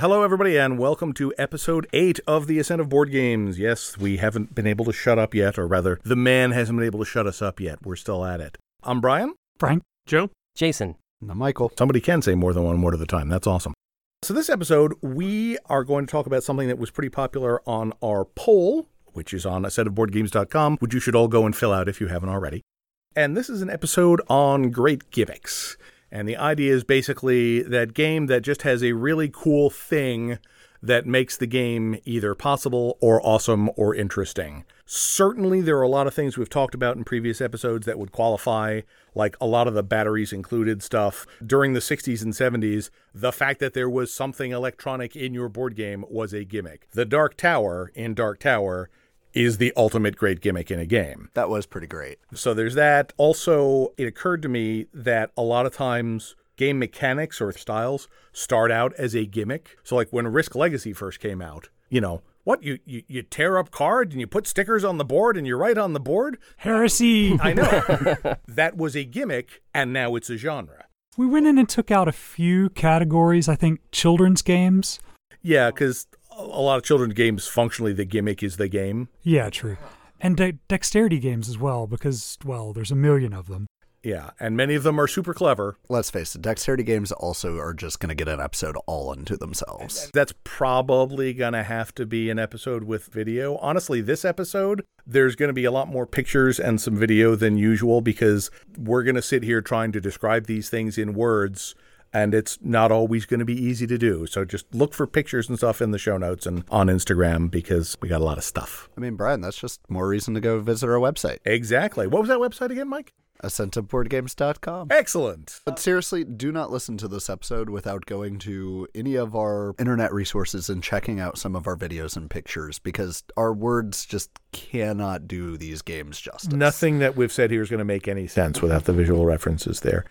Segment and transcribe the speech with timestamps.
[0.00, 3.60] Hello, everybody, and welcome to episode 8 of The Ascent of Board Games.
[3.60, 6.84] Yes, we haven't been able to shut up yet, or rather, the man hasn't been
[6.84, 7.78] able to shut us up yet.
[7.86, 8.58] We're still at it.
[8.82, 9.34] I'm Brian.
[9.56, 9.84] Frank.
[10.04, 10.30] Joe?
[10.56, 10.96] Jason.
[11.20, 11.70] Now, Michael.
[11.78, 13.28] Somebody can say more than one word at a time.
[13.28, 13.72] That's awesome.
[14.22, 17.92] So, this episode, we are going to talk about something that was pretty popular on
[18.02, 22.00] our poll, which is on ascentofboardgames.com, which you should all go and fill out if
[22.00, 22.62] you haven't already.
[23.14, 25.76] And this is an episode on great gimmicks.
[26.14, 30.38] And the idea is basically that game that just has a really cool thing
[30.80, 34.64] that makes the game either possible or awesome or interesting.
[34.86, 38.12] Certainly, there are a lot of things we've talked about in previous episodes that would
[38.12, 41.26] qualify, like a lot of the batteries included stuff.
[41.44, 45.74] During the 60s and 70s, the fact that there was something electronic in your board
[45.74, 46.86] game was a gimmick.
[46.92, 48.88] The Dark Tower in Dark Tower
[49.34, 51.28] is the ultimate great gimmick in a game.
[51.34, 52.18] That was pretty great.
[52.34, 53.12] So there's that.
[53.16, 58.70] Also, it occurred to me that a lot of times game mechanics or styles start
[58.70, 59.76] out as a gimmick.
[59.82, 63.58] So like when Risk Legacy first came out, you know, what you, you you tear
[63.58, 66.38] up cards and you put stickers on the board and you write on the board?
[66.58, 67.38] Heresy.
[67.40, 68.34] I know.
[68.46, 70.84] that was a gimmick and now it's a genre.
[71.16, 73.48] we went in and took out a few categories.
[73.48, 75.00] I think children's games.
[75.42, 76.06] Yeah, cuz
[76.36, 79.08] a lot of children's games functionally the gimmick is the game.
[79.22, 79.76] Yeah, true.
[80.20, 83.66] And de- dexterity games as well, because, well, there's a million of them.
[84.02, 85.78] Yeah, and many of them are super clever.
[85.88, 89.34] Let's face it, dexterity games also are just going to get an episode all unto
[89.34, 90.10] themselves.
[90.12, 93.56] That's probably going to have to be an episode with video.
[93.56, 97.56] Honestly, this episode, there's going to be a lot more pictures and some video than
[97.56, 101.74] usual because we're going to sit here trying to describe these things in words.
[102.14, 104.26] And it's not always going to be easy to do.
[104.26, 107.96] So just look for pictures and stuff in the show notes and on Instagram because
[108.00, 108.88] we got a lot of stuff.
[108.96, 112.06] I mean, Brian, that's just more reason to go visit our website, Exactly.
[112.06, 113.12] What was that website again, Mike?
[113.42, 114.88] ascentofboardgames.com.
[114.90, 115.60] Excellent.
[115.64, 120.12] But seriously, do not listen to this episode without going to any of our internet
[120.12, 125.28] resources and checking out some of our videos and pictures because our words just cannot
[125.28, 126.52] do these games justice.
[126.52, 129.80] Nothing that we've said here is going to make any sense without the visual references
[129.80, 130.04] there.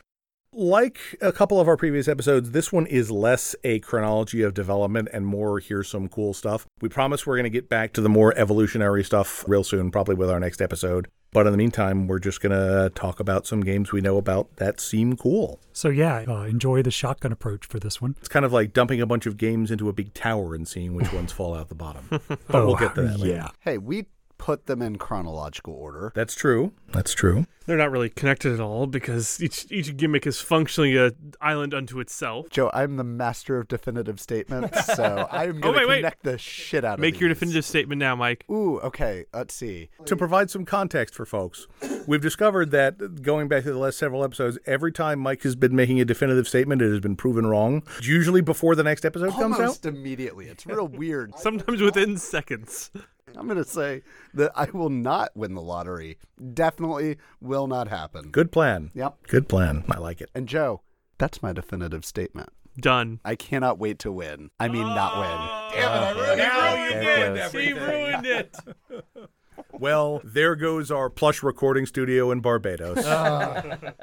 [0.56, 5.10] Like a couple of our previous episodes, this one is less a chronology of development
[5.12, 6.68] and more here's some cool stuff.
[6.80, 10.16] We promise we're going to get back to the more evolutionary stuff real soon, probably
[10.16, 11.08] with our next episode.
[11.32, 14.56] But in the meantime, we're just going to talk about some games we know about
[14.58, 15.60] that seem cool.
[15.72, 18.16] So, yeah, uh, enjoy the shotgun approach for this one.
[18.20, 20.94] It's kind of like dumping a bunch of games into a big tower and seeing
[20.94, 22.08] which ones fall out the bottom.
[22.28, 23.34] But Oh, we'll get to that later.
[23.34, 23.48] Yeah.
[23.62, 24.06] Hey, we
[24.38, 26.12] put them in chronological order.
[26.16, 26.74] That's true.
[26.92, 27.46] That's true.
[27.66, 32.02] They're not really connected at all because each each gimmick is functionally a island unto
[32.02, 32.50] itself.
[32.50, 35.96] Joe, I'm the master of definitive statements, so I'm Oh, going to wait, wait.
[36.00, 38.44] connect the shit out of Make your definitive statement now, Mike.
[38.52, 39.24] Ooh, okay.
[39.34, 39.90] Let's see.
[40.06, 41.68] to provide some context for folks,
[42.06, 45.74] we've discovered that going back to the last several episodes, every time Mike has been
[45.74, 47.82] making a definitive statement, it has been proven wrong.
[48.02, 49.62] Usually before the next episode comes out.
[49.62, 50.48] Almost immediately.
[50.48, 51.34] It's real weird.
[51.40, 52.92] Sometimes within seconds.
[53.38, 54.02] I'm going to say
[54.34, 56.18] that I will not win the lottery.
[56.54, 58.30] Definitely will not happen.
[58.30, 58.92] Good plan.
[58.94, 59.28] Yep.
[59.28, 59.84] Good plan.
[59.90, 60.30] I like it.
[60.36, 60.82] And Joe,
[61.18, 62.50] that's my definitive statement.
[62.78, 63.20] Done.
[63.24, 64.50] I cannot wait to win.
[64.60, 65.28] I mean, not win.
[65.30, 66.38] Oh, Damn it!
[66.38, 67.52] Now you There did.
[67.52, 68.56] He ruined it.
[69.72, 73.06] Well, there goes our plush recording studio in Barbados.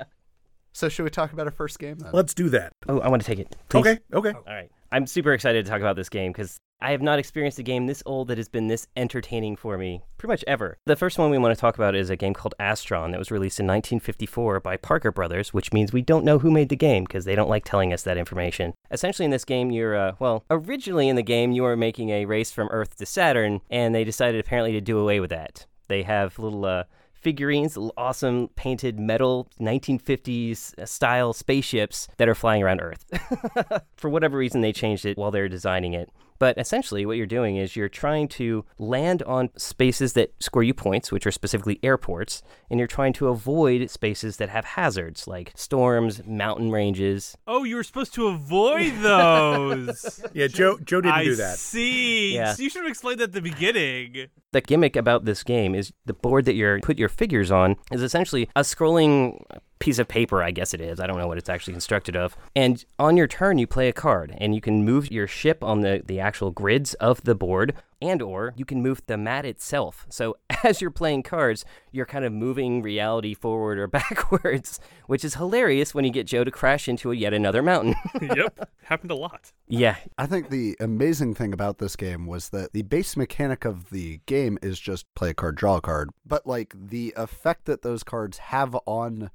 [0.73, 2.11] So, should we talk about our first game then?
[2.13, 2.75] Let's do that.
[2.89, 3.57] Oh, I want to take it.
[3.69, 3.81] Please.
[3.81, 3.99] Okay.
[4.15, 4.33] Okay.
[4.33, 4.71] All right.
[4.93, 7.87] I'm super excited to talk about this game because I have not experienced a game
[7.87, 10.79] this old that has been this entertaining for me pretty much ever.
[10.85, 13.31] The first one we want to talk about is a game called Astron that was
[13.31, 17.05] released in 1954 by Parker Brothers, which means we don't know who made the game
[17.05, 18.75] because they don't like telling us that information.
[18.91, 22.25] Essentially, in this game, you're, uh, well, originally in the game, you were making a
[22.25, 25.67] race from Earth to Saturn, and they decided apparently to do away with that.
[25.87, 26.85] They have little, uh,
[27.21, 33.05] figurines, awesome painted metal 1950s uh, style spaceships that are flying around Earth.
[33.97, 36.11] For whatever reason, they changed it while they were designing it.
[36.41, 40.75] But essentially, what you're doing is you're trying to land on spaces that score you
[40.75, 45.53] points, which are specifically airports, and you're trying to avoid spaces that have hazards like
[45.55, 47.37] storms, mountain ranges.
[47.47, 50.25] Oh, you were supposed to avoid those.
[50.33, 50.79] Yeah, Joe.
[50.79, 51.59] Joe didn't I do that.
[51.59, 52.35] see.
[52.35, 52.55] Yeah.
[52.55, 54.29] So you should have explained that at the beginning.
[54.53, 58.03] The gimmick about this game is the board that you're put your figures on is
[58.03, 59.43] essentially a scrolling
[59.81, 61.01] piece of paper, I guess it is.
[61.01, 62.37] I don't know what it's actually constructed of.
[62.55, 65.81] And on your turn, you play a card, and you can move your ship on
[65.81, 70.07] the, the actual grids of the board, and or you can move the mat itself.
[70.11, 75.35] So as you're playing cards, you're kind of moving reality forward or backwards, which is
[75.35, 77.95] hilarious when you get Joe to crash into a yet another mountain.
[78.21, 79.53] yep, happened a lot.
[79.67, 83.89] yeah, I think the amazing thing about this game was that the base mechanic of
[83.89, 86.11] the game is just play a card, draw a card.
[86.27, 89.31] But like the effect that those cards have on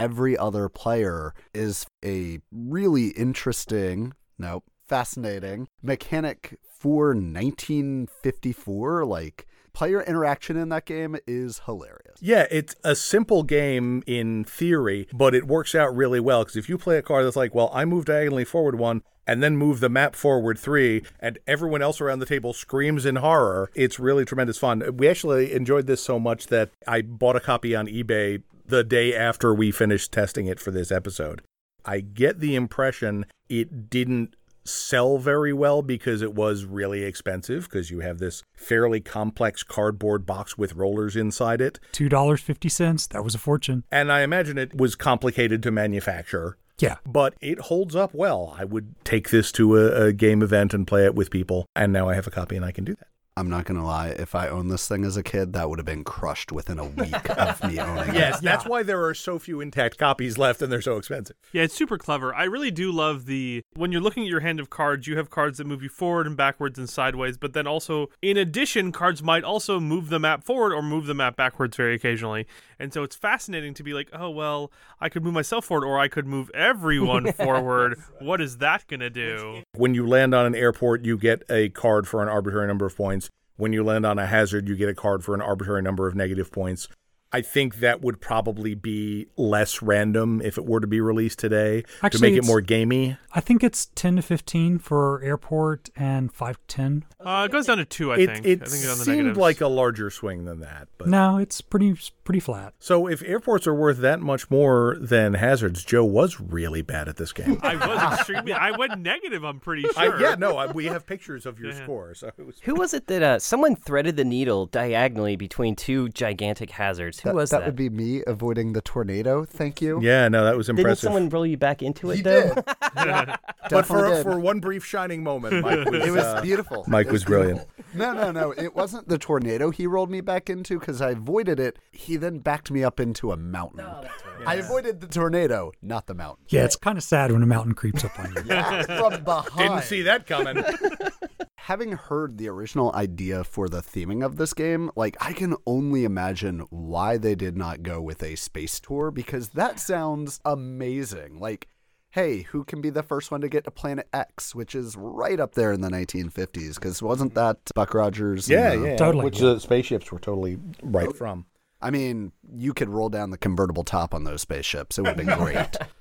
[0.00, 9.04] every other player is a really interesting, no, fascinating mechanic for 1954.
[9.04, 12.16] Like player interaction in that game is hilarious.
[12.20, 16.70] Yeah, it's a simple game in theory, but it works out really well because if
[16.70, 19.80] you play a card that's like, well, I move diagonally forward one and then move
[19.80, 24.24] the map forward three, and everyone else around the table screams in horror, it's really
[24.24, 24.82] tremendous fun.
[24.96, 29.14] We actually enjoyed this so much that I bought a copy on eBay the day
[29.14, 31.42] after we finished testing it for this episode.
[31.84, 34.34] I get the impression it didn't
[34.64, 40.26] sell very well because it was really expensive because you have this fairly complex cardboard
[40.26, 41.80] box with rollers inside it.
[41.92, 43.08] $2.50.
[43.08, 43.84] That was a fortune.
[43.90, 46.96] And I imagine it was complicated to manufacture, Yeah.
[47.06, 48.54] but it holds up well.
[48.58, 51.66] I would take this to a, a game event and play it with people.
[51.74, 53.08] And now I have a copy and I can do that.
[53.36, 54.08] I'm not gonna lie.
[54.08, 56.84] If I owned this thing as a kid, that would have been crushed within a
[56.84, 58.14] week of me owning it.
[58.14, 61.36] Yes, that's why there are so few intact copies left and they're so expensive.
[61.52, 62.34] Yeah, it's super clever.
[62.34, 65.30] I really do love the when you're looking at your hand of cards, you have
[65.30, 69.22] cards that move you forward and backwards and sideways, but then also in addition, cards
[69.22, 72.46] might also move the map forward or move the map backwards very occasionally.
[72.78, 75.98] And so it's fascinating to be like, "Oh, well, I could move myself forward or
[75.98, 77.98] I could move everyone forward.
[78.18, 81.68] What is that going to do?" When you land on an airport, you get a
[81.68, 83.30] card for an arbitrary number of points.
[83.56, 86.14] When you land on a hazard, you get a card for an arbitrary number of
[86.16, 86.88] negative points.
[87.32, 91.84] I think that would probably be less random if it were to be released today
[92.10, 93.18] to make it more gamey.
[93.32, 97.04] I think it's 10 to 15 for airport and 5 to 10.
[97.20, 98.46] Uh, it goes down to 2, I It, think.
[98.46, 99.38] it I think on the seemed negatives.
[99.38, 100.88] like a larger swing than that.
[100.98, 102.74] But No, it's pretty pretty flat.
[102.80, 107.16] So if airports are worth that much more than hazards, Joe was really bad at
[107.16, 107.58] this game.
[107.62, 110.20] I was extremely I went negative, I'm pretty I, sure.
[110.20, 111.82] yeah, no, I, we have pictures of your Yeah.
[111.84, 112.14] score.
[112.14, 116.70] So was Who was it that uh, someone threaded the needle diagonally between two gigantic
[116.72, 117.19] hazards?
[117.20, 117.66] Who That, was that that?
[117.66, 119.44] would be me avoiding the tornado.
[119.44, 120.00] Thank you.
[120.02, 120.88] Yeah, no, that was impressive.
[121.02, 122.54] Didn't someone roll you back into it He though?
[122.54, 122.64] did.
[122.96, 123.36] Yeah,
[123.70, 124.22] but for did.
[124.24, 126.84] for one brief shining moment, Mike was, it was uh, beautiful.
[126.88, 127.66] Mike It was brilliant.
[127.94, 128.50] No, no, no.
[128.52, 131.78] It wasn't the tornado he rolled me back into because I avoided it.
[131.92, 133.84] He then backed me up into a mountain.
[134.44, 136.44] I avoided the tornado, not the mountain.
[136.48, 138.42] Yeah, it's kind of sad when a mountain creeps up on you.
[138.46, 139.56] Yeah, from behind.
[139.56, 140.62] Didn't see that coming.
[141.70, 146.02] Having heard the original idea for the theming of this game, like I can only
[146.02, 151.38] imagine why they did not go with a space tour because that sounds amazing.
[151.38, 151.68] Like,
[152.10, 155.38] hey, who can be the first one to get to Planet X, which is right
[155.38, 156.74] up there in the 1950s?
[156.74, 158.50] Because wasn't that Buck Rogers?
[158.50, 158.96] and, yeah, uh, yeah.
[158.96, 159.26] Totally.
[159.26, 161.46] Which the spaceships were totally right from.
[161.80, 164.98] I mean, you could roll down the convertible top on those spaceships.
[164.98, 165.76] It would have been great.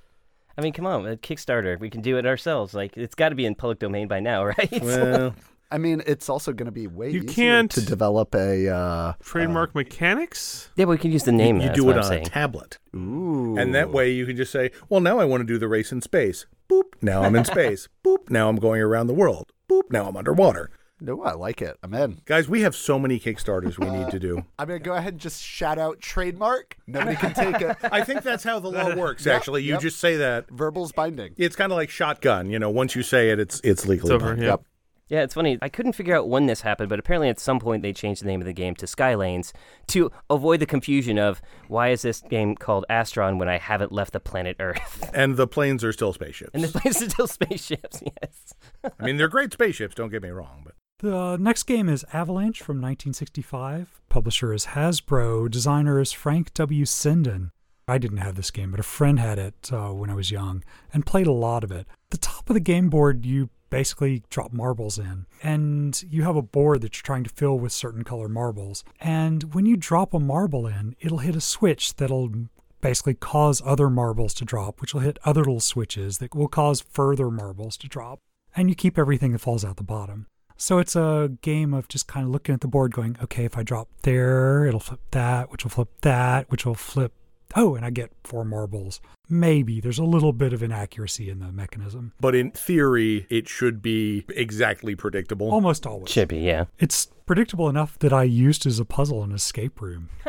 [0.59, 1.79] I mean, come on, Kickstarter.
[1.79, 2.73] We can do it ourselves.
[2.73, 4.81] Like, it's got to be in public domain by now, right?
[4.81, 5.33] Well,
[5.71, 8.67] I mean, it's also going to be way You easier can't- to develop a.
[8.69, 10.69] Uh, Trademark mechanics?
[10.75, 11.57] yeah, but we can use the name.
[11.57, 12.25] you that's do it on saying.
[12.25, 12.77] a tablet.
[12.95, 13.55] ooh.
[13.57, 15.91] And that way you can just say, well, now I want to do the race
[15.91, 16.45] in space.
[16.71, 16.83] Boop.
[17.01, 17.87] Now I'm in space.
[18.03, 18.29] Boop.
[18.29, 19.51] Now I'm going around the world.
[19.69, 19.91] Boop.
[19.91, 20.71] Now I'm underwater.
[21.01, 21.77] No, I like it.
[21.81, 22.21] I'm in.
[22.25, 24.43] Guys, we have so many Kickstarters we need to do.
[24.59, 26.75] I'm going to go ahead and just shout out trademark.
[26.87, 27.77] Nobody can take it.
[27.83, 29.63] I think that's how the law works, Yep, actually.
[29.63, 29.81] You yep.
[29.81, 30.49] just say that.
[30.51, 31.35] Verbal's binding.
[31.37, 32.49] It's kind of like shotgun.
[32.49, 34.43] You know, once you say it, it's it's legally It's over, binding.
[34.45, 34.49] yeah.
[34.51, 34.63] Yep.
[35.09, 35.57] Yeah, it's funny.
[35.61, 38.27] I couldn't figure out when this happened, but apparently at some point they changed the
[38.27, 39.51] name of the game to Skylanes
[39.87, 44.13] to avoid the confusion of why is this game called Astron when I haven't left
[44.13, 45.09] the planet Earth?
[45.13, 46.51] And the planes are still spaceships.
[46.53, 48.03] And the planes are still spaceships.
[48.03, 48.53] Yes.
[48.99, 49.95] I mean, they're great spaceships.
[49.95, 54.01] Don't get me wrong, but The next game is Avalanche from 1965.
[54.09, 55.49] Publisher is Hasbro.
[55.49, 56.85] Designer is Frank W.
[56.85, 57.49] Sinden.
[57.87, 60.63] I didn't have this game, but a friend had it uh, when I was young
[60.93, 61.87] and played a lot of it.
[62.11, 66.41] The top of the game board, you basically drop marbles in, and you have a
[66.41, 68.83] board that you're trying to fill with certain color marbles.
[68.99, 72.31] And when you drop a marble in, it'll hit a switch that'll
[72.81, 76.81] basically cause other marbles to drop, which will hit other little switches that will cause
[76.81, 78.19] further marbles to drop.
[78.55, 80.27] And you keep everything that falls out the bottom.
[80.57, 83.57] So it's a game of just kind of looking at the board going, okay, if
[83.57, 87.13] I drop there, it'll flip that, which will flip that, which will flip
[87.55, 89.01] oh, and I get four marbles.
[89.29, 92.13] Maybe there's a little bit of inaccuracy in the mechanism.
[92.19, 95.51] But in theory, it should be exactly predictable.
[95.51, 96.09] Almost always.
[96.09, 96.65] Should be, yeah.
[96.79, 100.09] It's predictable enough that I used as a puzzle in Escape Room,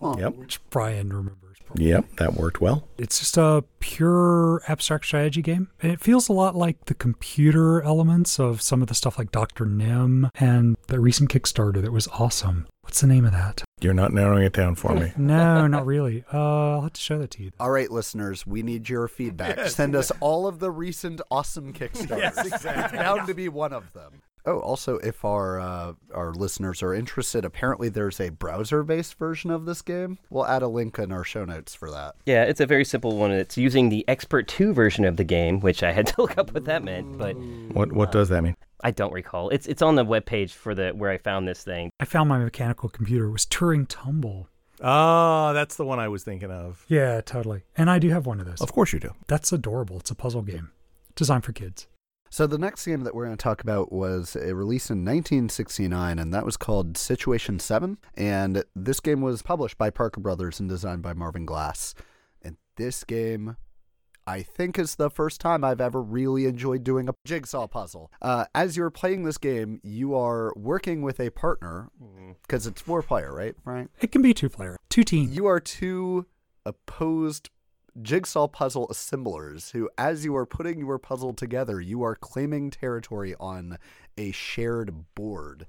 [0.00, 0.36] Yep.
[0.36, 1.45] which Brian remembers.
[1.66, 1.88] Probably.
[1.88, 2.88] Yep, that worked well.
[2.98, 5.68] It's just a pure abstract strategy game.
[5.82, 9.30] And it feels a lot like the computer elements of some of the stuff like
[9.32, 9.66] Dr.
[9.66, 12.66] Nim and the recent Kickstarter that was awesome.
[12.82, 13.64] What's the name of that?
[13.80, 15.12] You're not narrowing it down for me.
[15.18, 16.24] No, not really.
[16.32, 17.50] Uh, I'll have to show that to you.
[17.58, 19.58] All right, listeners, we need your feedback.
[19.68, 22.46] Send us all of the recent awesome Kickstarters.
[22.46, 24.22] It's bound to be one of them.
[24.46, 29.66] Oh, also, if our uh, our listeners are interested, apparently there's a browser-based version of
[29.66, 30.18] this game.
[30.30, 32.14] We'll add a link in our show notes for that.
[32.26, 33.32] Yeah, it's a very simple one.
[33.32, 36.54] It's using the Expert 2 version of the game, which I had to look up
[36.54, 37.34] what that meant, but
[37.72, 38.56] What what does that mean?
[38.84, 39.48] I don't recall.
[39.50, 41.90] It's it's on the webpage for the where I found this thing.
[41.98, 43.26] I found my mechanical computer.
[43.26, 44.48] It was Turing Tumble.
[44.82, 46.84] Ah, that's the one I was thinking of.
[46.86, 47.62] Yeah, totally.
[47.76, 48.60] And I do have one of those.
[48.60, 49.14] Of course you do.
[49.26, 49.98] That's adorable.
[49.98, 50.70] It's a puzzle game
[51.14, 51.86] designed for kids.
[52.30, 56.18] So the next game that we're going to talk about was a release in 1969,
[56.18, 57.98] and that was called Situation 7.
[58.14, 61.94] And this game was published by Parker Brothers and designed by Marvin Glass.
[62.42, 63.56] And this game,
[64.26, 68.10] I think, is the first time I've ever really enjoyed doing a jigsaw puzzle.
[68.20, 71.90] Uh, as you're playing this game, you are working with a partner,
[72.42, 73.90] because it's four player, right, Frank?
[74.00, 75.32] It can be two player, two team.
[75.32, 76.26] You are two
[76.64, 77.50] opposed
[78.02, 83.34] jigsaw puzzle assemblers who, as you are putting your puzzle together, you are claiming territory
[83.40, 83.78] on
[84.16, 85.66] a shared board.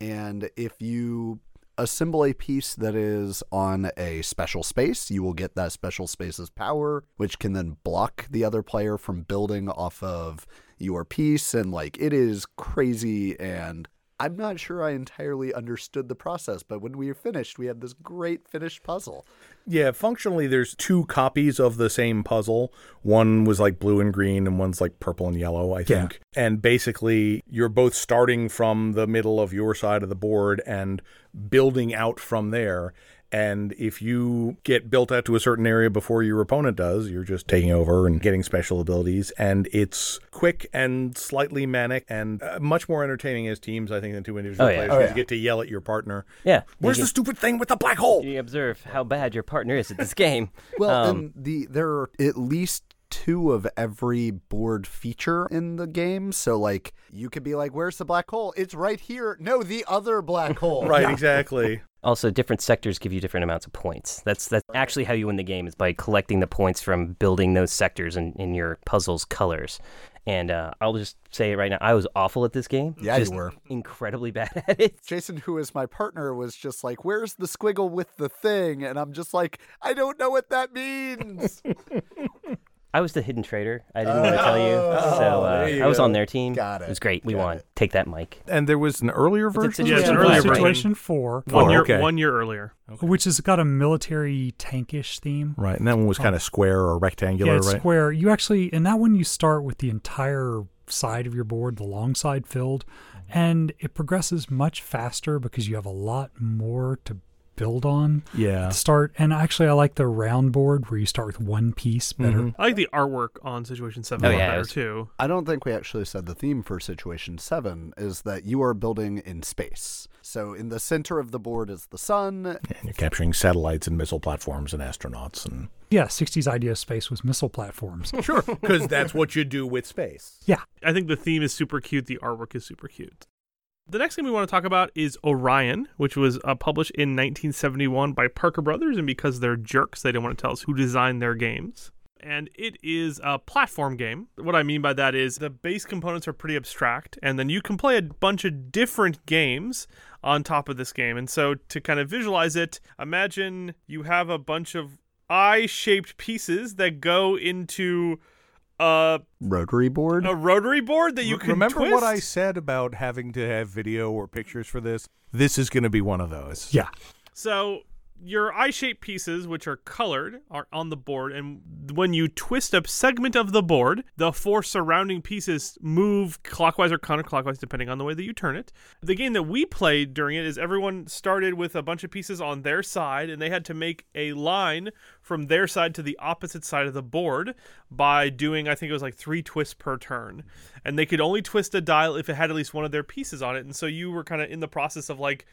[0.00, 1.40] And if you
[1.76, 6.50] assemble a piece that is on a special space, you will get that special space's
[6.50, 10.46] power, which can then block the other player from building off of
[10.78, 11.54] your piece.
[11.54, 13.88] And like, it is crazy and
[14.20, 17.80] I'm not sure I entirely understood the process, but when we were finished, we had
[17.80, 19.26] this great finished puzzle.
[19.66, 22.70] Yeah, functionally, there's two copies of the same puzzle.
[23.00, 25.84] One was like blue and green, and one's like purple and yellow, I Yeah.
[25.84, 26.20] think.
[26.36, 31.00] And basically, you're both starting from the middle of your side of the board and
[31.48, 32.92] building out from there.
[33.32, 37.22] And if you get built out to a certain area before your opponent does, you're
[37.24, 39.30] just taking over and getting special abilities.
[39.38, 44.14] And it's quick and slightly manic and uh, much more entertaining as teams, I think,
[44.14, 44.76] than two individual Oh, yeah.
[44.78, 44.90] players.
[44.90, 45.08] Oh, 'cause yeah.
[45.10, 46.24] You get to yell at your partner.
[46.44, 46.62] Yeah.
[46.80, 48.24] Where's you, the stupid thing with the black hole?
[48.24, 50.50] you observe how bad your partner is at this game.
[50.78, 55.86] Well, Um, and the there are at least two of every board feature in the
[55.86, 56.32] game.
[56.32, 58.54] So like you could be like, "Where's the black hole?
[58.56, 60.86] It's right here." No, the other black hole.
[60.86, 61.82] Right, exactly.
[62.02, 64.22] Also, different sectors give you different amounts of points.
[64.22, 67.52] That's that's actually how you win the game is by collecting the points from building
[67.52, 69.78] those sectors in, in your puzzle's colors.
[70.26, 72.94] And uh, I'll just say it right now, I was awful at this game.
[73.02, 73.52] Yeah, you were.
[73.68, 75.04] incredibly bad at it.
[75.04, 78.98] Jason, who is my partner, was just like, "Where's the squiggle with the thing?" And
[78.98, 81.62] I'm just like, "I don't know what that means."
[82.92, 83.84] I was the hidden traitor.
[83.94, 84.74] I didn't want to tell you.
[84.74, 86.04] So uh, you I was go.
[86.04, 86.54] on their team.
[86.54, 86.86] Got it.
[86.86, 87.24] It was great.
[87.24, 87.56] We Got won.
[87.58, 87.66] it.
[87.76, 88.42] Take that, Mike.
[88.48, 89.86] And there was an earlier version?
[89.86, 90.54] Yeah, it's an earlier version.
[90.56, 92.00] Situation 4, One Oh, year, okay.
[92.00, 92.74] one year earlier.
[93.00, 95.54] which has got a military tankish theme.
[95.56, 97.78] Right, and that one was kind of square or rectangular, yeah, it's right?
[97.78, 98.10] square.
[98.10, 101.84] You actually, in that one, you start with the entire side of your board, the
[101.84, 102.84] long side filled,
[103.28, 107.18] and it progresses much faster because you have a lot more to
[107.60, 108.22] build on.
[108.34, 108.70] Yeah.
[108.70, 112.38] Start, and actually, I like the round board where you start with one piece better.
[112.38, 112.54] Mhm.
[112.58, 115.08] I like the artwork on Situation 7 Oh, a lot yeah, better, was- too.
[115.18, 118.72] I don't think we actually said the theme for Situation 7 is that you are
[118.72, 120.08] building in space.
[120.22, 122.46] So in the center of the board is the sun.
[122.46, 127.10] And you're capturing satellites and missile platforms and astronauts and Yeah, 60s idea of space
[127.10, 128.12] was missile platforms.
[128.22, 130.38] Sure, because that's what you do with space.
[130.46, 132.06] yeah, I think the theme is super cute.
[132.06, 133.26] The artwork is super cute.
[133.90, 137.16] The next thing we want to talk about is Orion, which was uh, published in
[137.16, 140.74] 1971 by Parker Brothers, and because they're jerks, they didn't want to tell us who
[140.74, 141.90] designed their games.
[142.20, 144.28] And it is a platform game.
[144.36, 147.60] What I mean by that is the base components are pretty abstract, and then you
[147.60, 149.88] can play a bunch of different games
[150.22, 151.16] on top of this game.
[151.16, 156.16] And so, to kind of visualize it, imagine you have a bunch of eye shaped
[156.16, 158.20] pieces that go into
[158.80, 160.26] a, Rotary board.
[160.26, 161.92] a rotary board that you can remember twist.
[161.92, 165.06] what I said about having to have video or pictures for this?
[165.32, 166.72] This is going to be one of those.
[166.72, 166.88] yeah.
[167.34, 167.80] So
[168.22, 171.60] your eye-shaped pieces, which are colored, are on the board, and
[171.94, 176.98] when you twist a segment of the board, the four surrounding pieces move clockwise or
[176.98, 178.72] counterclockwise, depending on the way that you turn it.
[179.02, 182.40] The game that we played during it is everyone started with a bunch of pieces
[182.40, 184.90] on their side, and they had to make a line
[185.22, 187.54] from their side to the opposite side of the board
[187.90, 190.44] by doing, I think it was like three twists per turn,
[190.84, 193.02] and they could only twist a dial if it had at least one of their
[193.02, 195.46] pieces on it, and so you were kind of in the process of like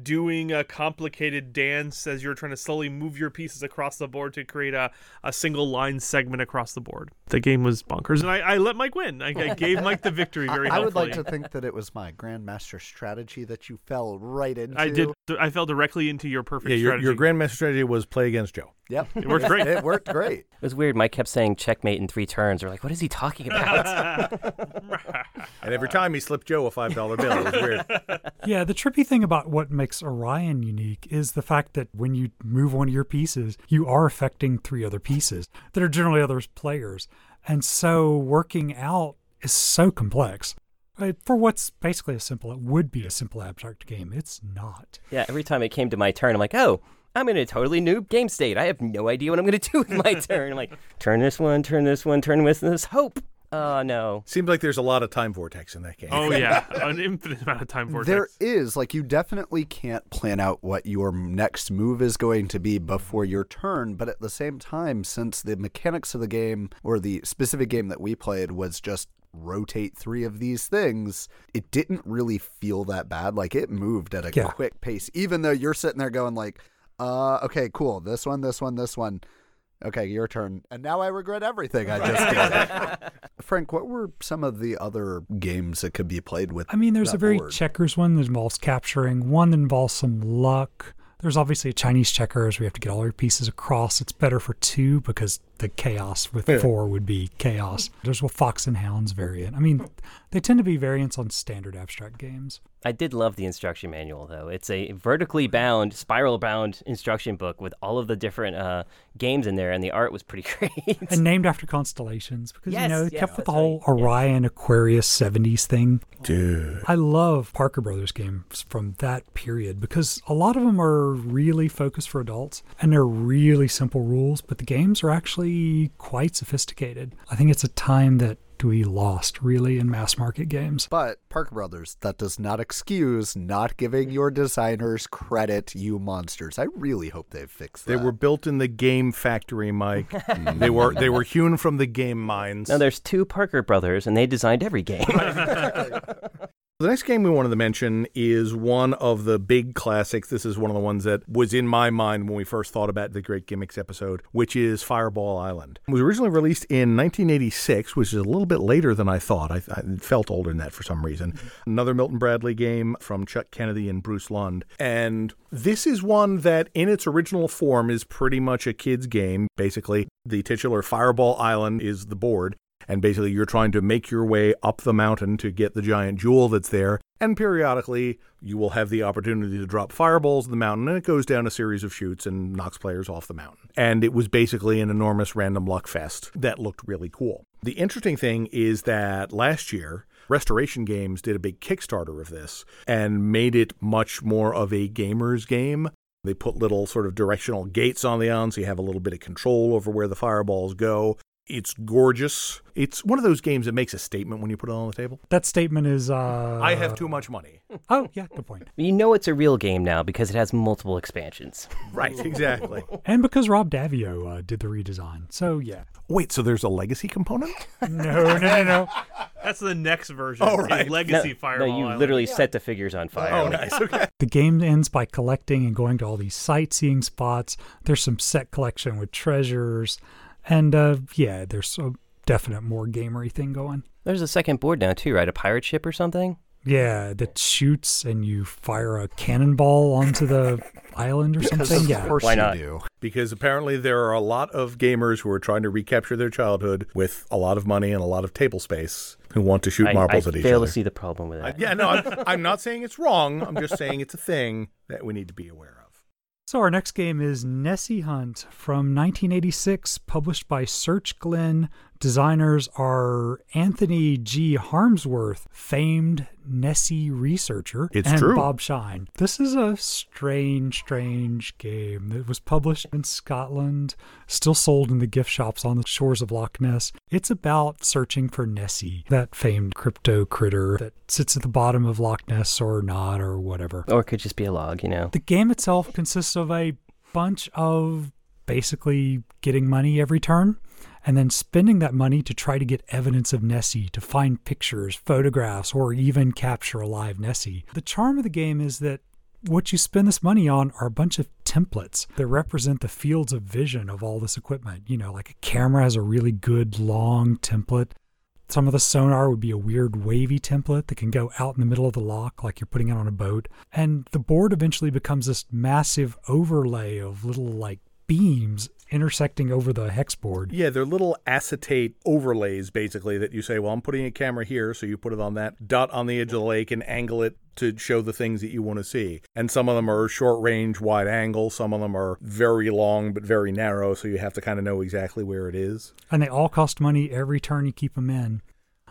[0.00, 4.32] doing a complicated dance as you're trying to slowly move your pieces across the board
[4.34, 4.90] to create a,
[5.22, 7.10] a single line segment across the board.
[7.26, 9.22] The game was bonkers, and I, I let Mike win.
[9.22, 11.74] I, I gave Mike the victory very I, I would like to think that it
[11.74, 14.80] was my grandmaster strategy that you fell right into.
[14.80, 15.10] I did.
[15.38, 17.04] I fell directly into your perfect Yeah, your, strategy.
[17.04, 18.72] your grandmaster strategy was play against Joe.
[18.90, 19.66] Yep, It worked great.
[19.66, 20.40] It worked great.
[20.40, 20.96] It was weird.
[20.96, 22.62] Mike kept saying checkmate in three turns.
[22.62, 24.32] We're like, what is he talking about?
[25.62, 27.32] And every time he slipped Joe a $5 bill.
[27.38, 28.30] It was weird.
[28.46, 32.30] Yeah, the trippy thing about what makes Orion unique is the fact that when you
[32.42, 36.40] move one of your pieces, you are affecting three other pieces that are generally other
[36.54, 37.08] players.
[37.46, 40.54] And so working out is so complex.
[40.98, 44.12] Uh, For what's basically a simple, it would be a simple abstract game.
[44.14, 44.98] It's not.
[45.10, 46.80] yeah, every time it came to my turn, I'm like, oh,
[47.14, 48.56] I'm in a totally new game state.
[48.56, 50.52] I have no idea what I'm going to do with my turn.
[50.52, 52.84] I'm like, turn this one, turn this one, turn this, this.
[52.86, 53.18] Hope.
[53.52, 54.22] Oh, no.
[54.26, 56.10] Seems like there's a lot of time vortex in that game.
[56.12, 58.06] oh yeah, an infinite amount of time vortex.
[58.06, 62.60] There is like you definitely can't plan out what your next move is going to
[62.60, 66.70] be before your turn, but at the same time, since the mechanics of the game
[66.84, 71.72] or the specific game that we played was just rotate three of these things, it
[71.72, 73.34] didn't really feel that bad.
[73.34, 74.44] Like it moved at a Yeah.
[74.44, 76.60] quick pace, even though you're sitting there going like,
[77.00, 79.22] uh, okay, cool, this one, this one, this one.
[79.82, 80.62] Okay, your turn.
[80.70, 83.10] And now I regret everything I just did.
[83.40, 86.66] Frank, what were some of the other games that could be played with?
[86.68, 87.52] I mean, there's that a very board?
[87.52, 90.94] checkers one that involves capturing, one that involves some luck.
[91.20, 94.02] There's obviously a Chinese checkers where you have to get all your pieces across.
[94.02, 96.58] It's better for two because the chaos with Yeah.
[96.58, 97.88] four would be chaos.
[98.02, 99.56] There's a Fox and Hounds variant.
[99.56, 99.86] I mean,
[100.32, 102.60] they tend to be variants on standard abstract games.
[102.82, 104.48] I did love the instruction manual, though.
[104.48, 108.84] It's a vertically bound, spiral bound instruction book with all of the different uh,
[109.18, 110.98] games in there, and the art was pretty great.
[111.10, 113.98] And named after constellations because, you know, it yeah, kept with the whole right.
[113.98, 114.04] Yeah.
[114.04, 116.00] Orion Aquarius 70s thing.
[116.22, 116.82] Dude.
[116.86, 121.68] I love Parker Brothers games from that period because a lot of them are really
[121.68, 125.49] focused for adults and they're really simple rules, but the games are actually
[125.98, 127.14] quite sophisticated.
[127.30, 130.86] I think it's a time that we lost really in mass market games.
[130.90, 136.58] But Parker Brothers, that does not excuse not giving your designers credit, you monsters.
[136.58, 140.12] I really hope they've fixed They were built in the game factory, Mike.
[140.56, 142.68] they were they were hewn from the game mines.
[142.68, 145.06] now, there's two Parker brothers, and they designed every game.
[146.80, 150.30] The next game we wanted to mention is one of the big classics.
[150.30, 152.88] This is one of the ones that was in my mind when we first thought
[152.88, 155.78] about the Great Gimmicks episode, which is Fireball Island.
[155.86, 159.50] It was originally released in 1986, which is a little bit later than I thought.
[159.50, 161.38] I, I felt older than that for some reason.
[161.66, 164.64] Another Milton Bradley game from Chuck Kennedy and Bruce Lund.
[164.78, 169.48] And this is one that, in its original form, is pretty much a kid's game.
[169.54, 172.56] Basically, the titular Fireball Island is the board.
[172.90, 176.18] And basically, you're trying to make your way up the mountain to get the giant
[176.18, 177.00] jewel that's there.
[177.20, 181.04] And periodically, you will have the opportunity to drop fireballs in the mountain, and it
[181.04, 183.70] goes down a series of chutes and knocks players off the mountain.
[183.76, 187.44] And it was basically an enormous random luck fest that looked really cool.
[187.62, 192.64] The interesting thing is that last year, Restoration Games did a big Kickstarter of this
[192.88, 195.90] and made it much more of a gamer's game.
[196.24, 199.00] They put little sort of directional gates on the island so you have a little
[199.00, 201.16] bit of control over where the fireballs go.
[201.50, 202.60] It's gorgeous.
[202.76, 204.94] It's one of those games that makes a statement when you put it on the
[204.94, 205.18] table.
[205.30, 207.60] That statement is uh I have too much money.
[207.88, 208.68] Oh, yeah, good point.
[208.76, 211.68] you know it's a real game now because it has multiple expansions.
[211.92, 212.82] Right, exactly.
[213.04, 215.32] And because Rob Daviau uh, did the redesign.
[215.32, 215.82] So, yeah.
[216.08, 217.54] Wait, so there's a legacy component?
[217.88, 218.88] No, no, no, no.
[219.42, 220.46] That's the next version.
[220.48, 220.88] Oh, is right.
[220.88, 221.98] Legacy no, Fireball no, you Island.
[222.00, 223.32] literally set the figures on fire.
[223.32, 223.72] Oh, nice.
[223.80, 224.06] Okay.
[224.18, 227.56] The game ends by collecting and going to all these sightseeing spots.
[227.84, 229.98] There's some set collection with treasures.
[230.50, 231.92] And uh, yeah, there's a
[232.26, 233.84] definite more gamery thing going.
[234.04, 235.28] There's a second board now too, right?
[235.28, 236.36] A pirate ship or something.
[236.62, 240.60] Yeah, that shoots and you fire a cannonball onto the
[240.94, 241.84] island or Because something.
[241.84, 242.06] of Yeah.
[242.06, 242.54] course Why you not?
[242.56, 242.80] do.
[243.00, 246.86] Because apparently there are a lot of gamers who are trying to recapture their childhood
[246.94, 249.86] with a lot of money and a lot of table space who want to shoot
[249.88, 250.48] I, marbles I at each other.
[250.48, 250.66] I fail other.
[250.66, 251.60] to see the problem with I- that.
[251.60, 253.40] yeah, no, I'm, I'm not saying it's wrong.
[253.42, 255.79] I'm just saying it's a thing that we need to be aware of.
[256.50, 261.68] So our next game is Nessie Hunt from 1986, published by Search Glen.
[262.00, 264.54] Designers are Anthony G.
[264.56, 268.34] Harmsworth, famed Nessie researcher, It's and true.
[268.34, 269.08] Bob Shine.
[269.18, 275.06] This is a strange, strange game that was published in Scotland, still sold in the
[275.06, 276.90] gift shops on the shores of Loch Ness.
[277.10, 282.00] It's about searching for Nessie, that famed crypto critter that sits at the bottom of
[282.00, 283.84] Loch Ness or not, or whatever.
[283.88, 285.10] Or it could just be a log, you know.
[285.12, 286.72] The game itself consists of a
[287.12, 288.10] bunch of
[288.46, 290.56] basically getting money every turn
[291.06, 294.94] and then spending that money to try to get evidence of Nessie, to find pictures,
[294.94, 297.64] photographs, or even capture a live Nessie.
[297.74, 299.00] The charm of the game is that
[299.46, 303.32] what you spend this money on are a bunch of templates that represent the fields
[303.32, 304.82] of vision of all this equipment.
[304.86, 307.92] You know, like a camera has a really good long template.
[308.48, 311.60] Some of the sonar would be a weird wavy template that can go out in
[311.60, 313.46] the middle of the lock, like you're putting it on a boat.
[313.72, 319.90] And the board eventually becomes this massive overlay of little like beams intersecting over the
[319.90, 320.52] hex board.
[320.52, 324.74] Yeah, they're little acetate overlays basically that you say, well, I'm putting a camera here,
[324.74, 327.22] so you put it on that dot on the edge of the lake and angle
[327.22, 329.20] it to show the things that you want to see.
[329.34, 333.12] And some of them are short range, wide angle, some of them are very long
[333.12, 335.92] but very narrow, so you have to kind of know exactly where it is.
[336.10, 338.42] And they all cost money every turn you keep them in.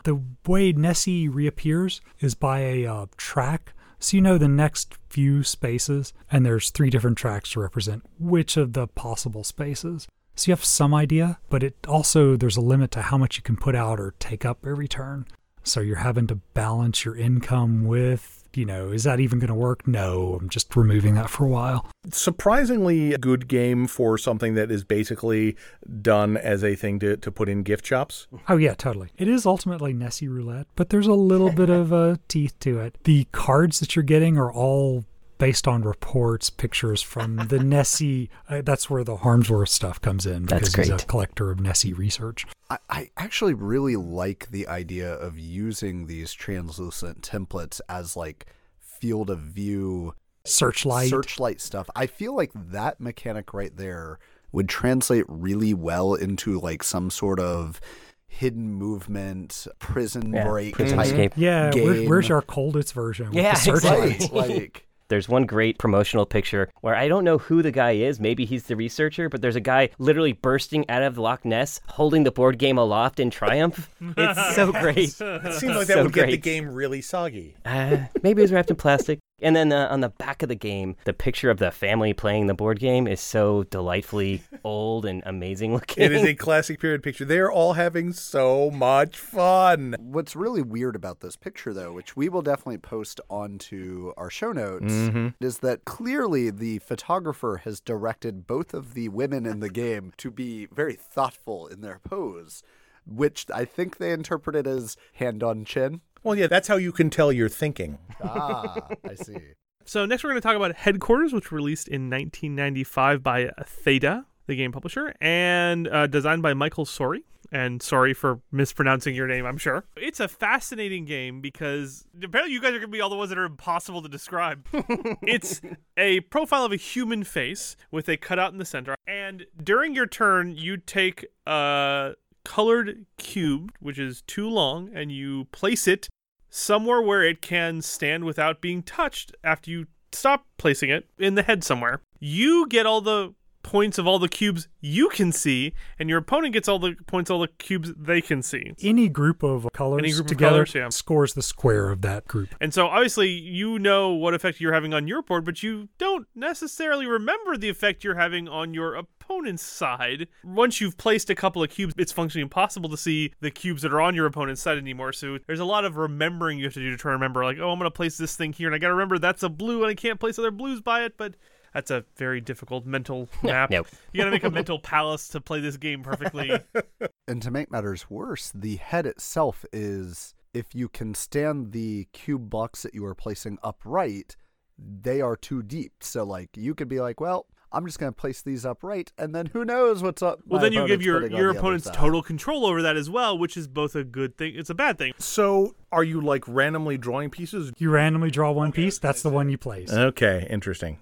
[0.03, 5.43] The way Nessie reappears is by a uh, track so you know the next few
[5.43, 10.07] spaces, and there's three different tracks to represent which of the possible spaces.
[10.35, 13.43] So you have some idea, but it also there's a limit to how much you
[13.43, 15.25] can put out or take up every turn.
[15.63, 19.53] So you're having to balance your income with you know, is that even going to
[19.53, 19.87] work?
[19.87, 21.89] No, I'm just removing that for a while.
[22.11, 25.55] Surprisingly good game for something that is basically
[26.01, 28.27] done as a thing to, to put in gift shops.
[28.47, 29.09] Oh, yeah, totally.
[29.17, 32.97] It is ultimately Nessie Roulette, but there's a little bit of uh, teeth to it.
[33.03, 35.05] The cards that you're getting are all
[35.39, 38.29] based on reports, pictures from the Nessie.
[38.47, 42.45] Uh, that's where the Harmsworth stuff comes in because he's a collector of Nessie research.
[42.69, 48.45] I, I actually really like the idea of using these translucent templates as like
[48.79, 50.13] field of view
[50.45, 51.89] searchlight searchlight stuff.
[51.95, 54.19] I feel like that mechanic right there
[54.51, 57.79] would translate really well into like some sort of
[58.27, 61.33] hidden movement prison Yeah, break prison type escape.
[61.35, 63.31] Yeah, where, where's our Colditz version?
[63.31, 64.33] Yeah, the searchlight?
[64.33, 68.19] like There's one great promotional picture where I don't know who the guy is.
[68.19, 72.23] Maybe he's the researcher, but there's a guy literally bursting out of Loch Ness, holding
[72.23, 73.89] the board game aloft in triumph.
[73.99, 75.15] It's so great.
[75.19, 77.55] It seems like that So would get the game really soggy.
[77.65, 79.19] Uh, maybe it was wrapped in plastic.
[79.41, 82.47] And then uh, on the back of the game, the picture of the family playing
[82.47, 86.03] the board game is so delightfully old and amazing looking.
[86.03, 87.25] It is a classic period picture.
[87.25, 89.95] They're all having so much fun.
[89.99, 94.51] What's really weird about this picture, though, which we will definitely post onto our show
[94.51, 94.91] notes,
[95.39, 100.31] is that clearly the photographer has directed both of the women in the game to
[100.31, 102.63] be very thoughtful in their pose,
[103.05, 106.01] which I think they interpreted as hand on chin.
[106.23, 107.97] Well, yeah, that's how you can tell you're thinking.
[108.23, 108.75] Ah,
[109.07, 109.37] I see.
[109.85, 114.23] So next we're going to talk about Headquarters, which was released in 1995 by Theta,
[114.45, 117.23] the game publisher, and uh, designed by Michael Sori.
[117.51, 119.85] And sorry for mispronouncing your name, I'm sure.
[119.97, 123.29] It's a fascinating game because apparently you guys are going to be all the ones
[123.29, 124.67] that are impossible to describe.
[125.23, 125.59] it's
[125.97, 128.95] a profile of a human face with a cutout in the center.
[129.07, 132.13] And during your turn, you take a
[132.49, 136.09] colored cube, which is too long, and you place it
[136.49, 141.43] somewhere where it can stand without being touched after you stop placing it in the
[141.43, 142.01] head somewhere.
[142.19, 143.35] You get all the
[143.69, 147.29] points of all the cubes you can see, and your opponent gets all the points,
[147.29, 148.73] all the cubes they can see.
[148.81, 150.89] Any group of colors Any group of together colors, yeah.
[150.89, 152.49] scores the square of that group.
[152.59, 156.25] And so obviously you know what effect you're having on your board, but you don't
[156.33, 160.27] necessarily remember the effect you're having on your opponent's side.
[160.43, 163.93] Once you've placed a couple of cubes, it's functionally impossible to see the cubes that
[163.93, 165.13] are on your opponent's side anymore.
[165.13, 167.59] So there's a lot of remembering you have to do to try to remember, like,
[167.59, 169.49] oh, I'm going to place this thing here, and I got to remember that's a
[169.49, 171.35] blue, and I can't place other blues by it, but.
[171.73, 173.69] That's a very difficult mental map.
[173.69, 173.83] no.
[174.11, 176.59] You got to make a mental palace to play this game perfectly.
[177.27, 182.49] And to make matters worse, the head itself is if you can stand the cube
[182.49, 184.35] blocks that you are placing upright,
[184.79, 185.93] they are too deep.
[186.01, 189.35] So like you could be like, well, I'm just going to place these upright, and
[189.35, 190.39] then who knows what's up.
[190.47, 193.67] Well, then you give your your opponent's total control over that as well, which is
[193.67, 194.53] both a good thing.
[194.55, 195.13] It's a bad thing.
[195.19, 197.71] So, are you like randomly drawing pieces?
[197.77, 199.93] You randomly draw one piece, that's the one you place.
[199.93, 200.97] Okay, interesting.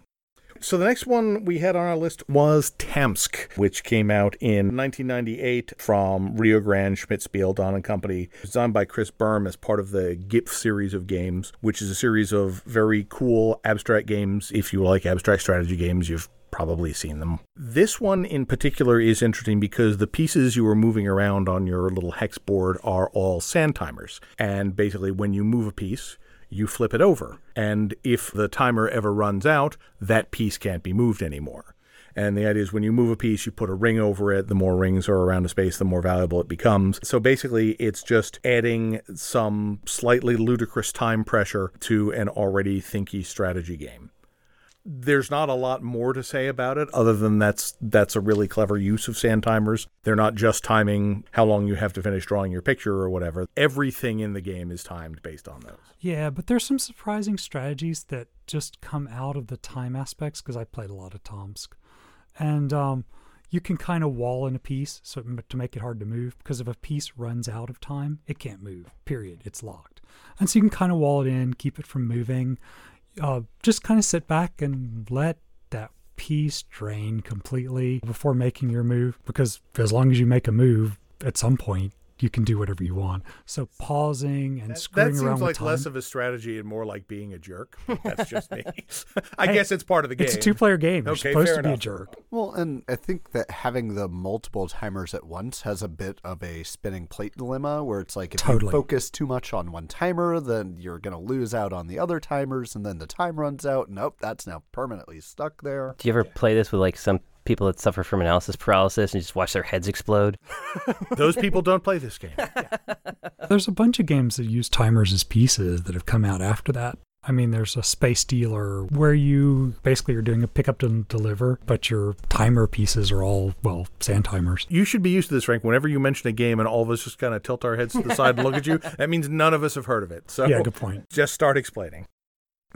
[0.60, 4.76] So the next one we had on our list was Tamsk, which came out in
[4.76, 9.92] 1998 from Rio Grande Schmidt-Spiel Don and Company, designed by Kris Burm as part of
[9.92, 14.52] the GIPF series of games, which is a series of very cool abstract games.
[14.54, 17.40] If you like abstract strategy games, you've probably seen them.
[17.56, 21.90] This one in particular is interesting because the pieces you are moving around on your
[21.90, 24.20] little hex board are all sand timers.
[24.40, 26.18] And basically, when you move a piece,
[26.50, 27.40] you flip it over.
[27.56, 31.76] And if the timer ever runs out, that piece can't be moved anymore.
[32.16, 34.48] And the idea is when you move a piece, you put a ring over it.
[34.48, 37.00] The more rings are around a space, the more valuable it becomes.
[37.08, 43.78] So basically, it's just adding some slightly ludicrous time pressure to an already thinky strategy
[43.78, 44.10] game.
[44.90, 48.48] There's not a lot more to say about it other than that's that's a really
[48.48, 49.88] clever use of sand timers.
[50.04, 53.48] They're not just timing how long you have to finish drawing your picture or whatever.
[53.58, 55.76] Everything in the game is timed based on those.
[56.00, 60.56] Yeah, but there's some surprising strategies that just come out of the time aspects because
[60.56, 61.76] I played a lot of Tamsk.
[62.40, 63.04] And um,
[63.50, 66.38] you can kind of wall in a piece so to make it hard to move
[66.38, 69.42] because if a piece runs out of time, it can't move, period.
[69.44, 70.02] It's locked.
[70.40, 72.58] And so you can kind of wall it in, keep it from moving.
[73.20, 75.38] Uh, just kind of sit back and let
[75.70, 80.52] that piece drain completely before making your move because as long as you make a
[80.52, 83.24] move at some point you can do whatever you want.
[83.46, 85.68] So pausing and That, screwing that seems around like with time.
[85.68, 87.78] less of a strategy and more like being a jerk.
[88.04, 88.64] That's just me.
[89.38, 90.26] I guess it's part of the game.
[90.26, 91.06] It's a two-player game.
[91.06, 92.16] You're Okay, supposed fair to be a jerk.
[92.32, 96.42] Well, and I think that having the multiple timers at once has a bit of
[96.44, 98.66] a spinning plate dilemma where it's like if Totally.
[98.70, 102.00] you focus too much on one timer, then you're going to lose out on the
[102.00, 103.90] other timers, and then the time runs out.
[103.90, 105.96] Nope, that's now permanently stuck there.
[105.98, 109.22] Do you ever play this with like some people that suffer from analysis paralysis and
[109.24, 110.38] just watch their heads explode?
[111.18, 112.32] Those people don't play this game.
[113.50, 116.72] There's a bunch of games that use timers as pieces that have come out after
[116.74, 117.00] that.
[117.24, 121.06] I mean, there's a Space Dealer where you basically are doing a pick up and
[121.10, 124.66] deliver, but your timer pieces are all, well, sand timers.
[124.70, 125.66] You should be used to this, Frank.
[125.66, 127.94] Whenever you mention a game and all of us just kind of tilt our heads
[127.94, 130.12] to the side and look at you, that means none of us have heard of
[130.12, 130.32] it.
[130.32, 131.10] So Yeah, good point.
[131.10, 132.06] just start explaining.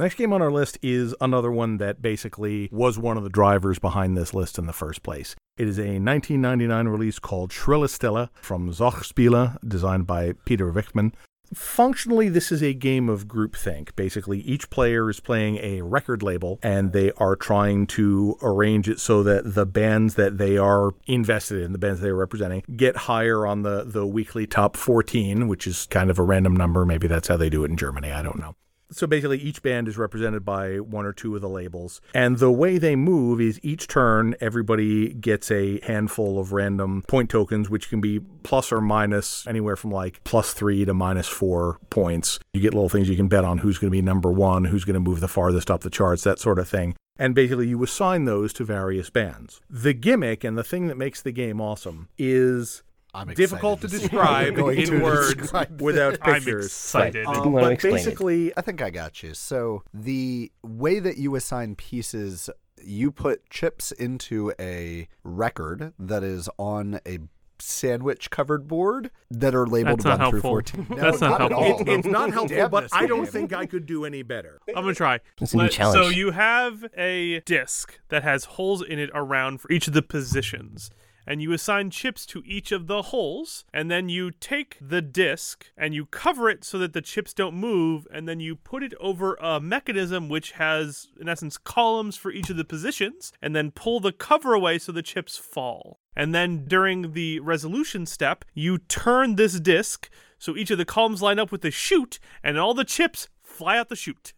[0.02, 3.30] The next game on our list is another one that basically was one of the
[3.30, 5.36] drivers behind this list in the first place.
[5.60, 11.14] It is a 1999 release called Schrille Stille from Zochspiele, designed by Peter Wichmann.
[11.54, 13.96] Functionally, this is a game of groupthink.
[13.96, 19.00] Basically, each player is playing a record label and they are trying to arrange it
[19.00, 22.98] so that the bands that they are invested in, the bands they are representing, get
[22.98, 26.88] higher on the, the weekly top 14, which is kind of a random number.
[26.88, 28.12] Maybe that's how they do it in Germany.
[28.12, 28.56] I don't know.
[28.92, 32.02] So basically, each band is represented by one or two of the labels.
[32.14, 37.30] And the way they move is each turn, everybody gets a handful of random point
[37.30, 41.78] tokens, which can be plus or minus anywhere from like plus three to minus four
[41.90, 42.40] points.
[42.54, 44.84] You get little things you can bet on who's going to be number one, who's
[44.84, 46.96] going to move the farthest up the charts, that sort of thing.
[47.18, 49.62] And basically, you assign those to various bands.
[49.70, 53.88] The gimmick and the thing that makes the game awesome is I'm excited difficult to
[53.88, 56.66] to see how you're describe going in to words describe without I'm pictures.
[56.68, 57.26] excited.
[57.26, 57.38] Right.
[57.38, 57.98] Um, but explain it.
[57.98, 59.34] basically, I think I got you.
[59.34, 62.50] So the way that you assign pieces,
[62.84, 67.20] you put chips into a record that is on a
[67.64, 70.88] sandwich covered board that are labeled That's not 1 through 14.
[70.90, 71.88] No, That's not at helpful.
[71.88, 74.60] It- it's not helpful, Damn but I don't think I could do any better.
[74.70, 75.20] I'm gonna try.
[75.40, 76.04] It's a new Let- challenge.
[76.06, 80.02] So you have a disc that has holes in it around for each of the
[80.02, 80.90] positions.
[81.26, 85.68] And you assign chips to each of the holes, and then you take the disc
[85.78, 88.94] and you cover it so that the chips don't move, and then you put it
[89.00, 93.72] over a mechanism which has, in essence, columns for each of the positions, and then
[93.72, 96.00] pull the cover away so the chips fall.
[96.16, 100.10] And then during the resolution step, you turn this disc
[100.42, 103.78] so each of the columns line up with the chute, and all the chips fly
[103.78, 104.34] out the chute.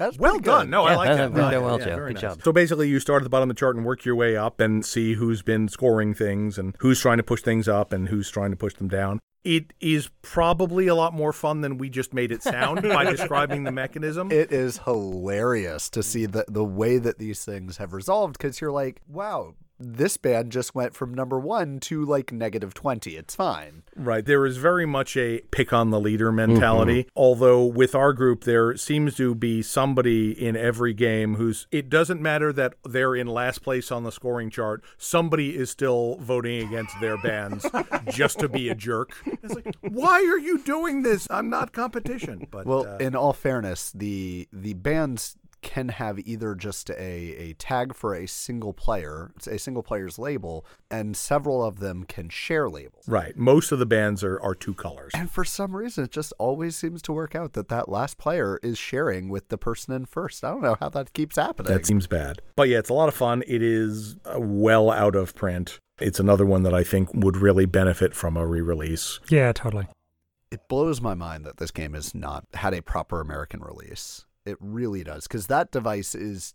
[0.00, 0.64] That's Well pretty done.
[0.66, 0.70] good.
[0.70, 1.34] No, I like that- that.
[1.34, 1.50] that- Right.
[1.50, 1.96] that well, Yeah, Joe.
[2.06, 2.20] Good nice.
[2.22, 2.40] job.
[2.42, 4.58] So basically, you start at the bottom of the chart and work your way up
[4.58, 8.30] and see who's been scoring things and who's trying to push things up and who's
[8.30, 9.20] trying to push them down.
[9.44, 13.64] It is probably a lot more fun than we just made it sound by describing
[13.64, 14.30] the mechanism.
[14.32, 18.72] It is hilarious to see the the way that these things have resolved because you're
[18.72, 23.16] like, wow, this band just went from number one to like negative twenty.
[23.16, 23.82] It's fine.
[23.96, 24.24] Right.
[24.24, 27.06] There is very much a pick on the leader mentality.
[27.16, 32.20] Although with our group, there seems to be somebody in every game who's, it doesn't
[32.20, 36.98] matter that they're in last place on the scoring chart, somebody is still voting against
[37.00, 37.66] their bands
[38.10, 39.12] just to be a jerk.
[39.26, 41.26] It's like, why are you doing this?
[41.30, 42.46] I'm not competition.
[42.50, 47.52] But Well, uh, in all fairness, the the bands can have either just a, a
[47.54, 52.28] tag for a single player, it's a single player's label, and several of them can
[52.28, 53.08] share labels.
[53.08, 53.36] right.
[53.36, 55.12] Most of the bands are, are two colors.
[55.14, 58.58] And for some reason, it just always seems to work out that that last player
[58.62, 60.44] is sharing with the person in first.
[60.44, 61.72] I don't know how that keeps happening.
[61.72, 62.40] That seems bad.
[62.56, 63.42] But yeah, it's a lot of fun.
[63.46, 65.78] It is uh, well out of print.
[66.00, 69.20] It's another one that I think would really benefit from a re release.
[69.30, 69.86] Yeah, totally.
[70.50, 74.24] it blows my mind that this game has not had a proper American release.
[74.46, 76.54] It really does, because that device is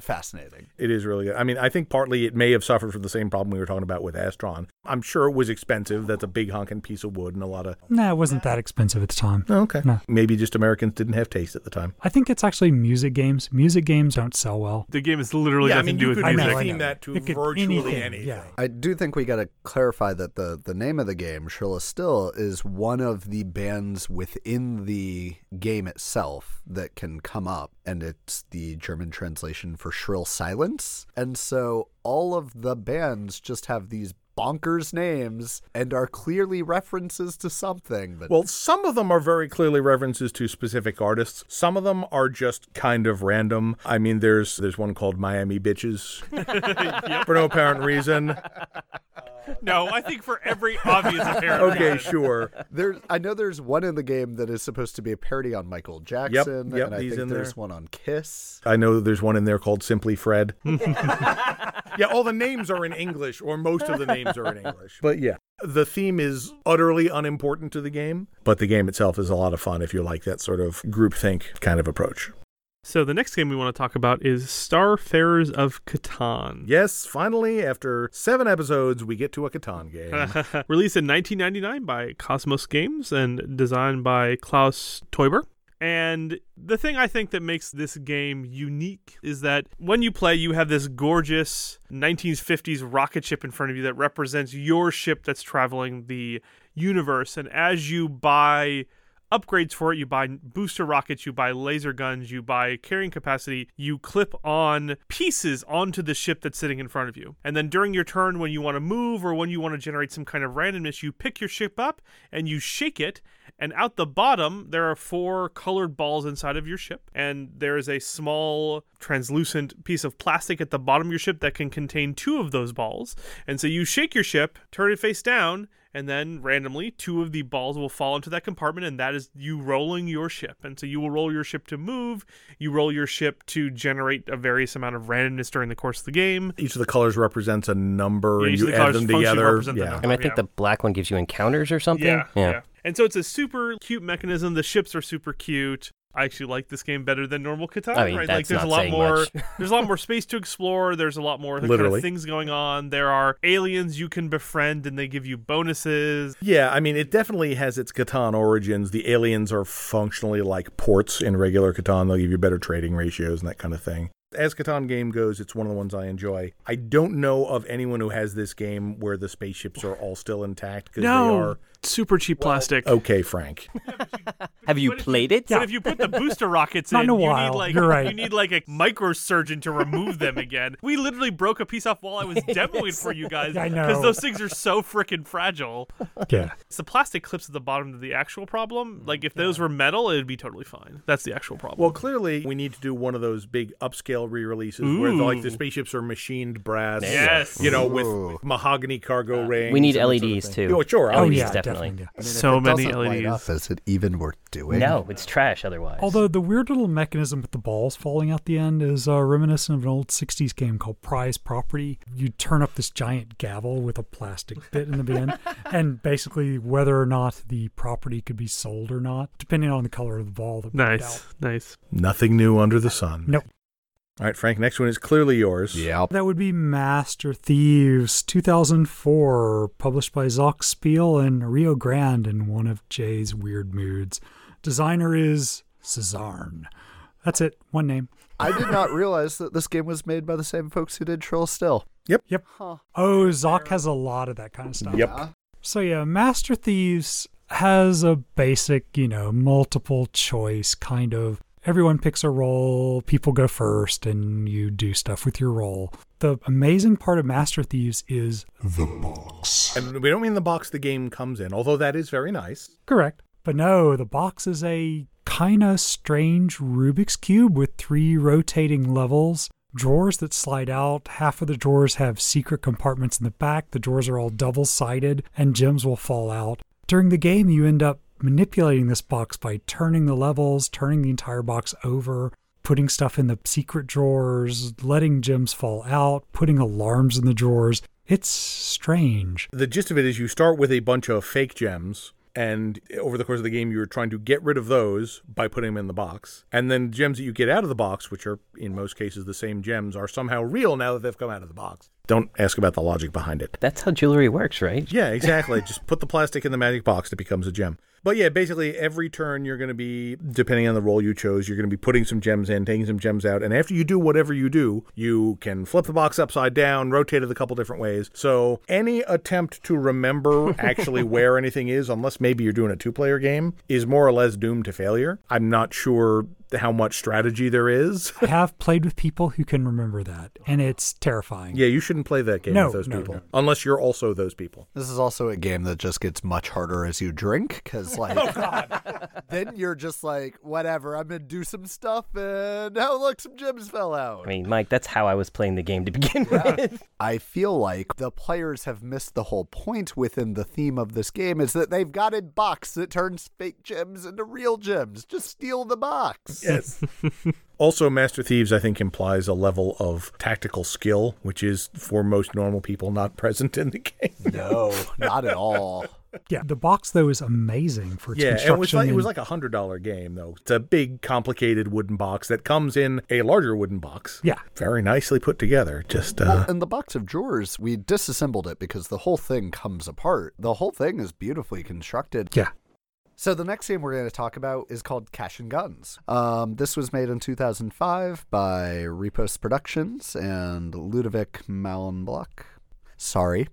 [0.00, 0.68] fascinating.
[0.78, 1.36] It is really good.
[1.36, 3.66] I mean, I think partly it may have suffered from the same problem we were
[3.66, 4.68] talking about with Astron.
[4.88, 6.06] I'm sure it was expensive.
[6.06, 7.76] That's a big honking piece of wood and a lot of.
[7.88, 9.44] Nah, it wasn't that expensive at the time.
[9.48, 9.82] Oh, okay.
[9.84, 10.00] No.
[10.08, 11.94] Maybe just Americans didn't have taste at the time.
[12.02, 13.50] I think it's actually music games.
[13.52, 14.86] Music games don't sell well.
[14.88, 16.56] The game is literally yeah, I nothing mean, to do you with could music.
[16.56, 16.84] I theme know.
[16.84, 18.28] that to It virtually anything, anything.
[18.28, 18.44] yeah.
[18.56, 21.78] I do think we got to clarify that the the name of the game, Schrille
[21.80, 28.02] Stille, is one of the bands within the game itself that can come up, and
[28.02, 31.06] it's the German translation for shrill silence.
[31.16, 37.36] And so all of the bands just have these bonkers names and are clearly references
[37.38, 38.16] to something.
[38.18, 41.44] But Well, some of them are very clearly references to specific artists.
[41.48, 43.76] Some of them are just kind of random.
[43.84, 46.22] I mean, there's there's one called Miami Bitches
[47.26, 48.36] for no apparent reason.
[49.62, 52.10] No, I think for every obvious apparent Okay, reason.
[52.10, 52.50] sure.
[52.70, 55.54] There's, I know there's one in the game that is supposed to be a parody
[55.54, 57.60] on Michael Jackson, yep, and I he's think in there's there.
[57.60, 58.60] one on Kiss.
[58.64, 60.54] I know there's one in there called Simply Fred.
[60.64, 64.98] yeah, all the names are in English, or most of the names are in English.
[65.02, 69.30] But yeah, the theme is utterly unimportant to the game, but the game itself is
[69.30, 72.30] a lot of fun if you like that sort of groupthink kind of approach.
[72.88, 76.62] So the next game we want to talk about is Starfarers of Catan.
[76.64, 80.10] Yes, finally, after seven episodes, we get to a Catan game.
[80.68, 85.42] Released in 1999 by Kosmos Games and designed by Klaus Teuber.
[85.82, 90.34] And the thing I think that makes this game unique is that when you play,
[90.34, 95.24] you have this gorgeous 1950s rocket ship in front of you that represents your ship
[95.24, 96.42] that's traveling the
[96.74, 97.36] universe.
[97.36, 98.86] And as you buy
[99.30, 103.68] upgrades for it, you buy booster rockets, you buy laser guns, you buy carrying capacity,
[103.76, 107.36] you clip on pieces onto the ship that's sitting in front of you.
[107.44, 109.78] And then during your turn, when you want to move or when you want to
[109.78, 112.00] generate some kind of randomness, you pick your ship up
[112.32, 113.20] and you shake it.
[113.58, 117.10] And out the bottom, there are four colored balls inside of your ship.
[117.14, 121.40] And there is a small translucent piece of plastic at the bottom of your ship
[121.40, 123.16] that can contain two of those balls.
[123.46, 127.32] And so you shake your ship, turn it face down, and then randomly two of
[127.32, 130.78] the balls will fall into that compartment and that is you rolling your ship and
[130.78, 132.24] so you will roll your ship to move
[132.58, 136.04] you roll your ship to generate a various amount of randomness during the course of
[136.04, 139.06] the game Each of the colors represents a number, Yeah, and you the add them
[139.08, 139.44] together.
[139.46, 139.90] represent the Yeah.
[139.90, 140.04] number.
[140.04, 140.42] And I think Yeah.
[140.42, 142.06] the black one gives you encounters or something.
[142.06, 146.24] yeah, yeah and so it's a super cute mechanism the ships are super cute I
[146.24, 147.96] actually like this game better than normal Catan.
[147.96, 148.26] I mean, right?
[148.26, 149.26] that's like there's not a lot more.
[149.58, 150.96] there's a lot more space to explore.
[150.96, 152.90] There's a lot more kind of things going on.
[152.90, 156.34] There are aliens you can befriend, and they give you bonuses.
[156.40, 158.90] Yeah, I mean, it definitely has its Catan origins.
[158.90, 162.08] The aliens are functionally like ports in regular Catan.
[162.08, 164.10] They'll give you better trading ratios and that kind of thing.
[164.34, 166.52] As Catan game goes, it's one of the ones I enjoy.
[166.66, 170.44] I don't know of anyone who has this game where the spaceships are all still
[170.44, 172.86] intact because they are super cheap plastic.
[172.86, 173.68] okay, Frank.
[174.66, 175.46] Have you What played it?
[175.48, 177.52] But if you put the booster rockets Not in, in a you while.
[177.52, 178.06] need like You're right.
[178.06, 180.76] you need like a microsurgeon to remove them again.
[180.82, 183.86] We literally broke a piece off while I was demoing for you guys I know.
[183.86, 185.88] because those things are so freaking fragile.
[186.28, 186.52] Yeah.
[186.62, 189.00] It's the plastic clips at the bottom of the actual problem.
[189.02, 191.02] Mm, like if those were metal, it'd be totally fine.
[191.06, 191.80] That's the actual problem.
[191.80, 195.50] Well, clearly, we need to do one of those big upscale re-releases where like the
[195.50, 197.02] spaceships are machined brass.
[197.02, 197.58] Yes.
[197.60, 198.38] You know, with Ooh.
[198.42, 199.72] mahogany cargo uh, rings.
[199.72, 200.68] We need and that sort of LEDs thing.
[200.68, 200.76] too.
[200.76, 201.12] Oh, sure.
[201.14, 201.36] Oh, LEDs.
[201.36, 201.90] yeah, definitely.
[201.90, 202.02] definitely.
[202.14, 202.18] yeah.
[202.18, 203.48] I mean, So if it many doesn't light LEDs.
[203.50, 204.78] up, is it even worth doing?
[204.78, 205.98] No, it's trash otherwise.
[206.02, 209.78] Although the weird little mechanism with the balls falling out the end is uh, reminiscent
[209.78, 211.98] of an old 60s game called Prize Property.
[212.14, 215.38] You turn up this giant gavel with a plastic bit in the end,
[215.72, 219.88] and basically whether or not the property could be sold or not, depending on the
[219.88, 221.34] color of the ball that popped nice, out.
[221.40, 221.76] nice.
[221.90, 223.24] Nothing new under the sun.
[223.26, 223.44] Nope.
[224.20, 224.58] All right, Frank.
[224.58, 225.76] Next one is clearly yours.
[225.76, 226.10] Yep.
[226.10, 232.66] That would be Master Thieves 2004, published by Zoch Spiel and Rio Grande in one
[232.66, 234.20] of Jay's weird moods.
[234.60, 236.68] Designer is Cesarne.
[237.24, 237.56] That's it.
[237.70, 238.08] One name.
[238.40, 241.22] I did not realize that this game was made by the same folks who did
[241.22, 241.84] Schrille Stille.
[242.08, 242.22] Yep.
[242.28, 242.44] Yep.
[242.58, 244.94] Oh, Zoch has a lot of that kind of stuff.
[244.94, 245.30] Yep.
[245.60, 252.24] So yeah, Master Thieves has a basic, you know, multiple choice kind of everyone picks
[252.24, 255.92] a role, people go first and you do stuff with your role.
[256.20, 259.76] The amazing part of Master Thieves is the box.
[259.76, 262.70] And we don't mean the box the game comes in, although that is very nice.
[262.86, 263.22] Correct.
[263.44, 269.48] But no, the box is a kind of strange Rubik's Cube with three rotating levels,
[269.74, 271.06] drawers that slide out.
[271.08, 273.70] Half of the drawers have secret compartments in the back.
[273.70, 276.62] The drawers are all double sided, and gems will fall out.
[276.86, 281.10] During the game, you end up manipulating this box by turning the levels, turning the
[281.10, 287.16] entire box over, putting stuff in the secret drawers, letting gems fall out, putting alarms
[287.16, 287.82] in the drawers.
[288.06, 289.48] It's strange.
[289.52, 292.12] The gist of it is you start with a bunch of fake gems.
[292.34, 295.48] And over the course of the game, you're trying to get rid of those by
[295.48, 296.44] putting them in the box.
[296.52, 299.24] And then gems that you get out of the box, which are in most cases
[299.24, 301.90] the same gems, are somehow real now that they've come out of the box.
[302.08, 303.56] Don't ask about the logic behind it.
[303.60, 304.90] That's how jewelry works, right?
[304.90, 305.60] Yeah, exactly.
[305.60, 307.78] Just put the plastic in the magic box, it becomes a gem.
[308.02, 311.48] But yeah, basically every turn you're going to be, depending on the role you chose,
[311.48, 313.84] you're going to be putting some gems in, taking some gems out, and after you
[313.84, 317.56] do whatever you do, you can flip the box upside down, rotate it a couple
[317.56, 318.08] different ways.
[318.14, 323.18] So any attempt to remember actually where anything is, unless maybe you're doing a two-player
[323.18, 325.18] game, is more or less doomed to failure.
[325.28, 328.12] I'm not sure how much strategy there is.
[328.22, 331.56] I have played with people who can remember that, and it's terrifying.
[331.56, 333.20] yeah, you shouldn't play that game No, with those no, people, no.
[333.34, 334.68] unless you're also those people.
[334.74, 338.16] This is also a game that just gets much harder as you drink because, like,
[338.36, 343.36] oh, then you're just like, whatever, I'm gonna do some stuff, and oh look, some
[343.36, 344.24] gems fell out.
[344.26, 346.82] I mean, Mike, that's how I was playing the game to begin with.
[347.00, 351.10] I feel like the players have missed the whole point within the theme of this
[351.10, 355.04] game is that they've got a box that turns fake gems into real gems.
[355.04, 356.37] Just steal the box.
[356.42, 356.80] Yes.
[357.58, 362.34] also, Master Thieves, I think, implies a level of tactical skill, which is for most
[362.34, 364.14] normal people not present in the game.
[364.32, 365.86] No, not at all.
[366.30, 369.04] Yeah, the box though is amazing for its Yeah, and it was like it was
[369.04, 370.36] like a hundred dollar game though.
[370.40, 374.20] It's a big, complicated wooden box that comes in a larger wooden box.
[374.24, 375.84] yeah, Very nicely put together.
[375.86, 379.86] Just uh, In the box of drawers, we disassembled it because the whole thing comes
[379.86, 380.34] apart.
[380.38, 382.30] The whole thing is beautifully constructed.
[382.34, 382.48] yeah.
[383.20, 385.98] So the next game we're going to talk about is called Cash and Guns.
[386.06, 392.44] Um, this was made in 2005 by Repos Productions and Ludovic Malenblock.
[392.96, 393.48] Sorry.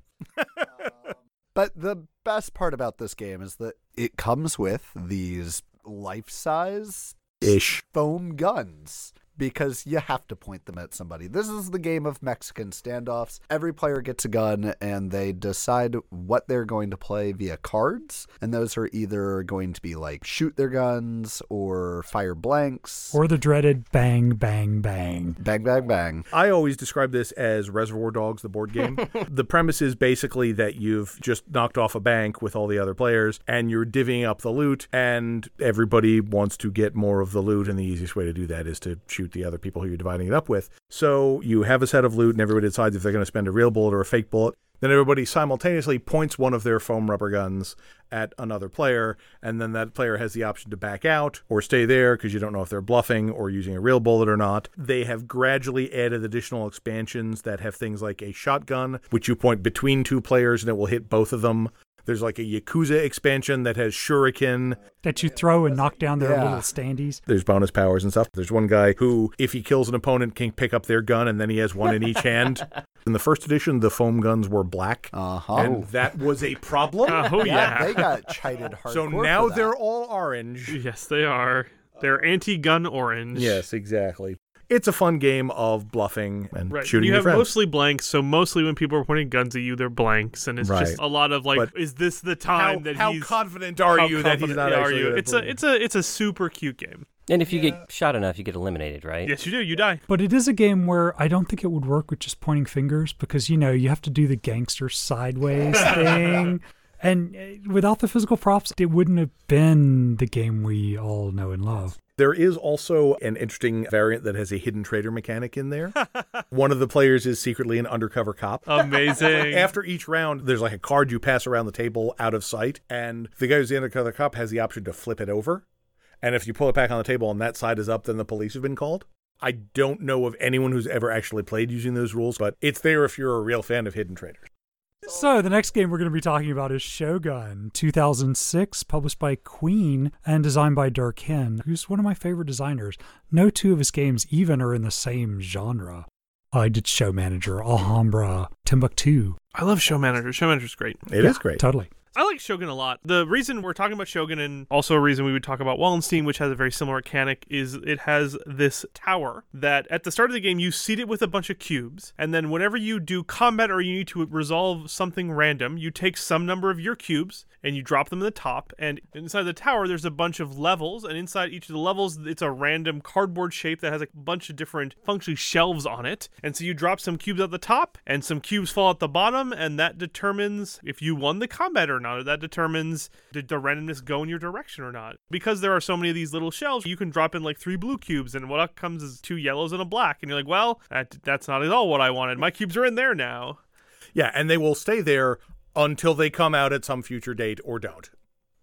[1.55, 7.83] but the best part about this game is that it comes with these life-size ish.
[7.91, 11.27] foam guns because you have to point them at somebody.
[11.27, 13.39] This is the game of Mexican standoffs.
[13.49, 18.27] Every player gets a gun and they decide what they're going to play via cards.
[18.41, 23.13] And those are either going to be like shoot their guns or fire blanks.
[23.13, 25.35] Or the dreaded bang, bang, bang.
[25.39, 26.25] bang, bang, bang.
[26.33, 28.97] I always describe this as Reservoir Dogs, the board game.
[29.29, 32.93] the premise is basically that you've just knocked off a bank with all the other
[32.93, 37.41] players and you're divvying up the loot, and everybody wants to get more of the
[37.41, 39.87] loot, and the easiest way to do that is to shoot the other people who
[39.87, 40.69] you're dividing it up with.
[40.89, 43.47] So you have a set of loot, and everybody decides if they're going to spend
[43.47, 44.55] a real bullet or a fake bullet.
[44.81, 47.75] Then everybody simultaneously points one of their foam rubber guns
[48.11, 51.85] at another player, and then that player has the option to back out or stay
[51.85, 54.69] there because you don't know if they're bluffing or using a real bullet or not.
[54.77, 59.63] They have gradually added additional expansions that have things like a shotgun, which you point
[59.63, 61.69] between two players and it will hit both of them.
[62.05, 64.75] There's like a Yakuza expansion that has Shuriken.
[65.03, 66.43] That you throw and knock down their Yeah.
[66.43, 67.21] little standees.
[67.25, 68.27] There's bonus powers and stuff.
[68.33, 71.39] There's one guy who, if he kills an opponent, can pick up their gun and
[71.41, 72.65] then he has one in each hand.
[73.07, 75.11] In the first edition, the foam guns were black.
[75.13, 75.55] Uh huh.
[75.57, 77.11] And that was a problem.
[77.31, 77.85] Oh yeah.
[77.85, 78.93] they got chided hardcore.
[78.93, 79.55] so for now that.
[79.55, 80.69] they're all orange.
[80.71, 81.67] Yes, they are.
[82.01, 83.37] They're anti-gun orange.
[83.39, 84.37] Yes, exactly.
[84.69, 86.85] It's a fun game of bluffing and Right.
[86.87, 87.37] shooting you your have friends.
[87.37, 90.69] mostly blanks, so mostly when people are pointing guns at you, they're blanks, and it's
[90.69, 93.79] just a lot of like, But is this the how, time that how he's confident
[93.81, 95.03] are how you that he's confident not are actually you?
[95.05, 97.05] gonna It's pull a it's a it's a super cute game.
[97.29, 99.27] and if you get shot enough, you get eliminated, right?
[99.29, 99.59] Yes, you do.
[99.61, 99.99] You die.
[100.07, 102.65] But it is a game where I don't think it would work with just pointing
[102.65, 106.61] fingers because, you know, you have to do the gangster sideways thing.
[107.01, 111.51] And uh, without the physical props, it wouldn't have been the game we all know
[111.51, 111.97] and love.
[112.17, 115.91] There is also an interesting variant that has a hidden trader mechanic in there.
[116.49, 118.63] One of the players is secretly an undercover cop.
[118.67, 119.53] Amazing.
[119.55, 122.79] After each round, there's like a card you pass around the table out of sight,
[122.89, 125.67] and the guy who's the undercover cop has the option to flip it over.
[126.21, 128.17] And if you pull it back on the table and that side is up, then
[128.17, 129.05] the police have been called.
[129.41, 133.03] I don't know of anyone who's ever actually played using those rules, but it's there
[133.03, 134.47] if you're a real fan of Hidden Traders.
[135.03, 139.35] So, the next game we're going to be talking about is Shogun, 2006, published by
[139.35, 142.97] Queen and designed by Dirk Henn, who's one of my favorite designers.
[143.31, 146.07] No two of his games even are in the same genre.
[146.51, 149.35] I did Show Manager, Alhambra, Timbuktu.
[149.53, 150.33] I love Show Manager.
[150.33, 150.97] Show Manager's great.
[151.11, 151.59] It is great.
[151.59, 151.89] Totally.
[152.17, 153.01] I like Shogun a lot.
[153.03, 156.23] The reason we're talking about Shogun and also a reason we would talk about Wallenstein,
[156.23, 160.29] which has a very similar mechanic, is it has this tower that at the start
[160.29, 163.01] of the game you seed it with a bunch of cubes, and then whenever you
[163.01, 166.95] do combat or you need to resolve something random, you take some number of your
[166.95, 170.39] cubes and you drop them in the top, and inside the tower there's a bunch
[170.39, 174.03] of levels, and inside each of the levels it's a random cardboard shape that has
[174.03, 176.29] a bunch of different functionally shelves on it.
[176.43, 179.07] And so you drop some cubes at the top and some cubes fall at the
[179.07, 182.23] bottom, and that determines if you won the combat or not.
[182.25, 185.15] That determines did the randomness go in your direction or not.
[185.31, 187.75] Because there are so many of these little shelves, you can drop in like three
[187.75, 190.81] blue cubes, and what comes is two yellows and a black, and you're like, well,
[190.91, 192.37] that, that's not at all what I wanted.
[192.37, 193.57] My cubes are in there now.
[194.13, 195.39] Yeah, and they will stay there
[195.75, 198.09] until they come out at some future date or don't.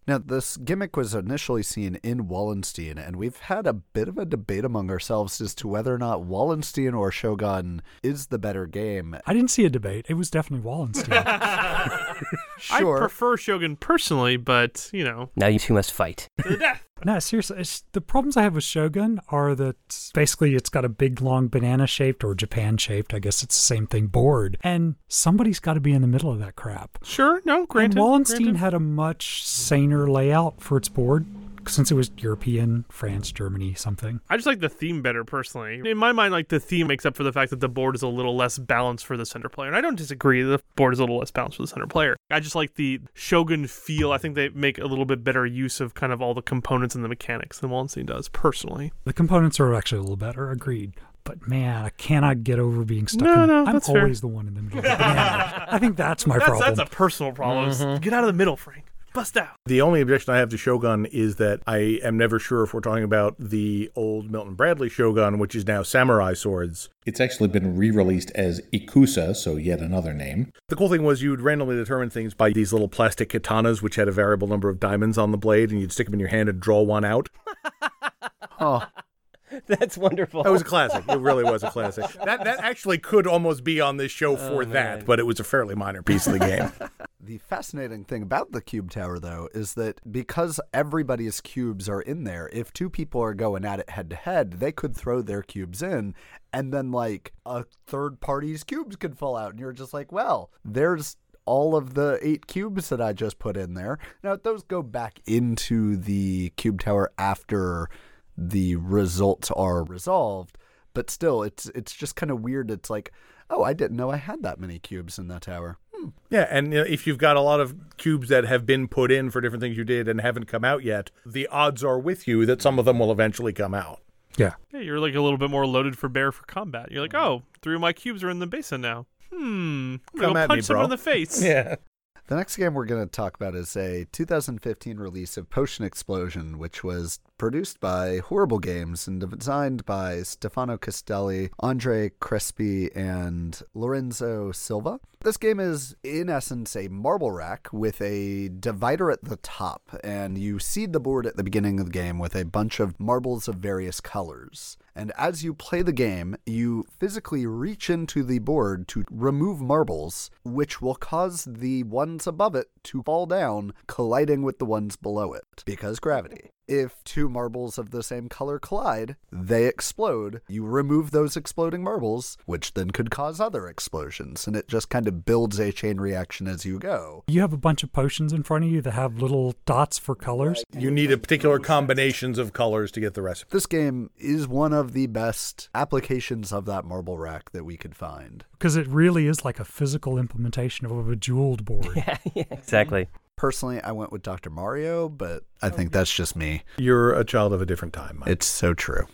[0.05, 4.25] Now, this gimmick was initially seen in Wallenstein, and we've had a bit of a
[4.25, 9.17] debate among ourselves as to whether or not Wallenstein or Shogun is the better game.
[9.27, 10.07] I didn't see a debate.
[10.09, 11.23] It was definitely Wallenstein.
[12.59, 12.97] Sure.
[12.97, 16.29] I prefer Shogun personally, but you know, Now you two must fight.
[16.43, 16.87] to death.
[17.05, 20.89] no, seriously, it's, the problems I have with Shogun are that basically it's got a
[20.89, 24.59] big, long banana shaped or Japan shaped, I guess it's the same thing, board.
[24.63, 26.99] And somebody's got to be in the middle of that crap.
[27.03, 27.97] Sure, no, granted.
[27.99, 28.61] and Wallenstein granted.
[28.61, 31.27] had a much saner layout for its board
[31.69, 34.21] since it was European, France, Germany, something.
[34.29, 35.81] I just like the theme better personally.
[35.85, 38.03] In my mind, like the theme makes up for the fact that the board is
[38.03, 39.69] a little less balanced for the center player.
[39.69, 42.17] And I don't disagree, the board is a little less balanced for the center player.
[42.31, 44.13] I just like the Shogun feel.
[44.13, 46.95] I think they make a little bit better use of kind of all the components
[46.95, 48.93] and the mechanics than Wallenstein does, personally.
[49.05, 50.95] The components are actually a little better, agreed.
[51.25, 54.01] But man, I cannot get over being stuck No, in no, I'm that's fair.
[54.03, 55.67] always the one in the middle of the banana.
[55.71, 56.75] I think that's my That's, problem.
[56.75, 57.71] that's a personal problem.
[57.71, 58.03] Mm-hmm.
[58.03, 58.87] Get out of the middle, Frank.
[59.15, 59.57] Bust out.
[59.67, 62.81] The only objection I have to Shogun is that I am never sure if we're
[62.81, 66.89] talking about the old Milton Bradley Shogun, which is now Samurai Swords.
[67.05, 70.51] It's actually been re released as Ikusa, so yet another name.
[70.69, 73.97] The cool thing was you would randomly determine things by these little plastic katanas, which
[73.97, 76.31] had a variable number of diamonds on the blade, and you'd stick them in your
[76.31, 77.29] hand and draw one out.
[78.65, 78.87] Oh,
[79.67, 80.43] That's wonderful.
[80.43, 81.05] That was a classic.
[81.09, 82.05] It really was a classic.
[82.25, 85.41] That that actually could almost be on this show oh, for that, but it was
[85.41, 86.73] a fairly minor piece of the game.
[87.25, 92.25] The fascinating thing about the cube tower, though, is that because everybody's cubes are in
[92.25, 95.41] there, if two people are going at it head to head, they could throw their
[95.41, 96.17] cubes in,
[96.53, 100.51] and then like a third party's cubes could fall out, and you're just like, well,
[100.65, 103.99] there's all of the eight cubes that I just put in there.
[104.25, 107.89] Now those go back into the cube tower after
[108.37, 110.59] the results are resolved,
[110.95, 112.71] but still, it's it's just kind of weird.
[112.71, 113.13] It's like,
[113.51, 115.79] oh, I didn't know I had that many cubes in that tower.
[115.95, 116.09] Hmm.
[116.31, 119.11] Yeah, and you know, if you've got a lot of cubes that have been put
[119.13, 122.27] in for different things you did and haven't come out yet, the odds are with
[122.27, 124.01] you that some of them will eventually come out.
[124.37, 124.55] yeah.
[124.73, 126.91] Yeah, you're like a little bit more loaded for bear for combat.
[126.91, 129.07] You're like, oh, three of my cubes are in the basin now.
[129.31, 129.95] Hmm.
[129.95, 131.43] I'm Come gonna at punch me, someone in the face.
[131.45, 131.77] Yeah.
[132.29, 136.57] The next game we're going to talk about is a 2015 release of Potion Explosion,
[136.57, 144.53] which was produced by Horrible Games and designed by Stefano Castelli, Andre Crespi, and Lorenzo
[144.53, 145.01] Silva.
[145.25, 150.39] This game is, in essence, a marble rack with a divider at the top, and
[150.39, 153.49] you seed the board at the beginning of the game with a bunch of marbles
[153.49, 154.77] of various colors.
[154.95, 160.31] And as you play the game, you physically reach into the board to remove marbles,
[160.45, 165.33] which will cause the ones above it to fall down, colliding with the ones below
[165.33, 166.52] it, because gravity.
[166.73, 170.41] If two marbles of the same color collide, they explode.
[170.49, 175.07] You remove those exploding marbles, which then could cause other explosions, and it just kind
[175.07, 177.25] of builds a chain reaction as you go.
[177.27, 180.15] You have a bunch of potions in front of you that have little dots for
[180.15, 180.65] colors.
[180.75, 183.51] You need a particular combinations of colors to get the recipe.
[183.53, 187.95] This game is one of the best applications of that marble rack that we could
[187.95, 188.47] find.
[188.53, 191.89] Because it really is like a physical implementation of a bejeweled board.
[191.97, 193.09] yeah, yeah, exactly.
[193.37, 194.51] Personally, I went with Dr.
[194.51, 196.63] Mario, but I think that's just me.
[196.79, 198.19] You're a child of a different time.
[198.21, 198.29] Mike.
[198.29, 199.07] It's so true.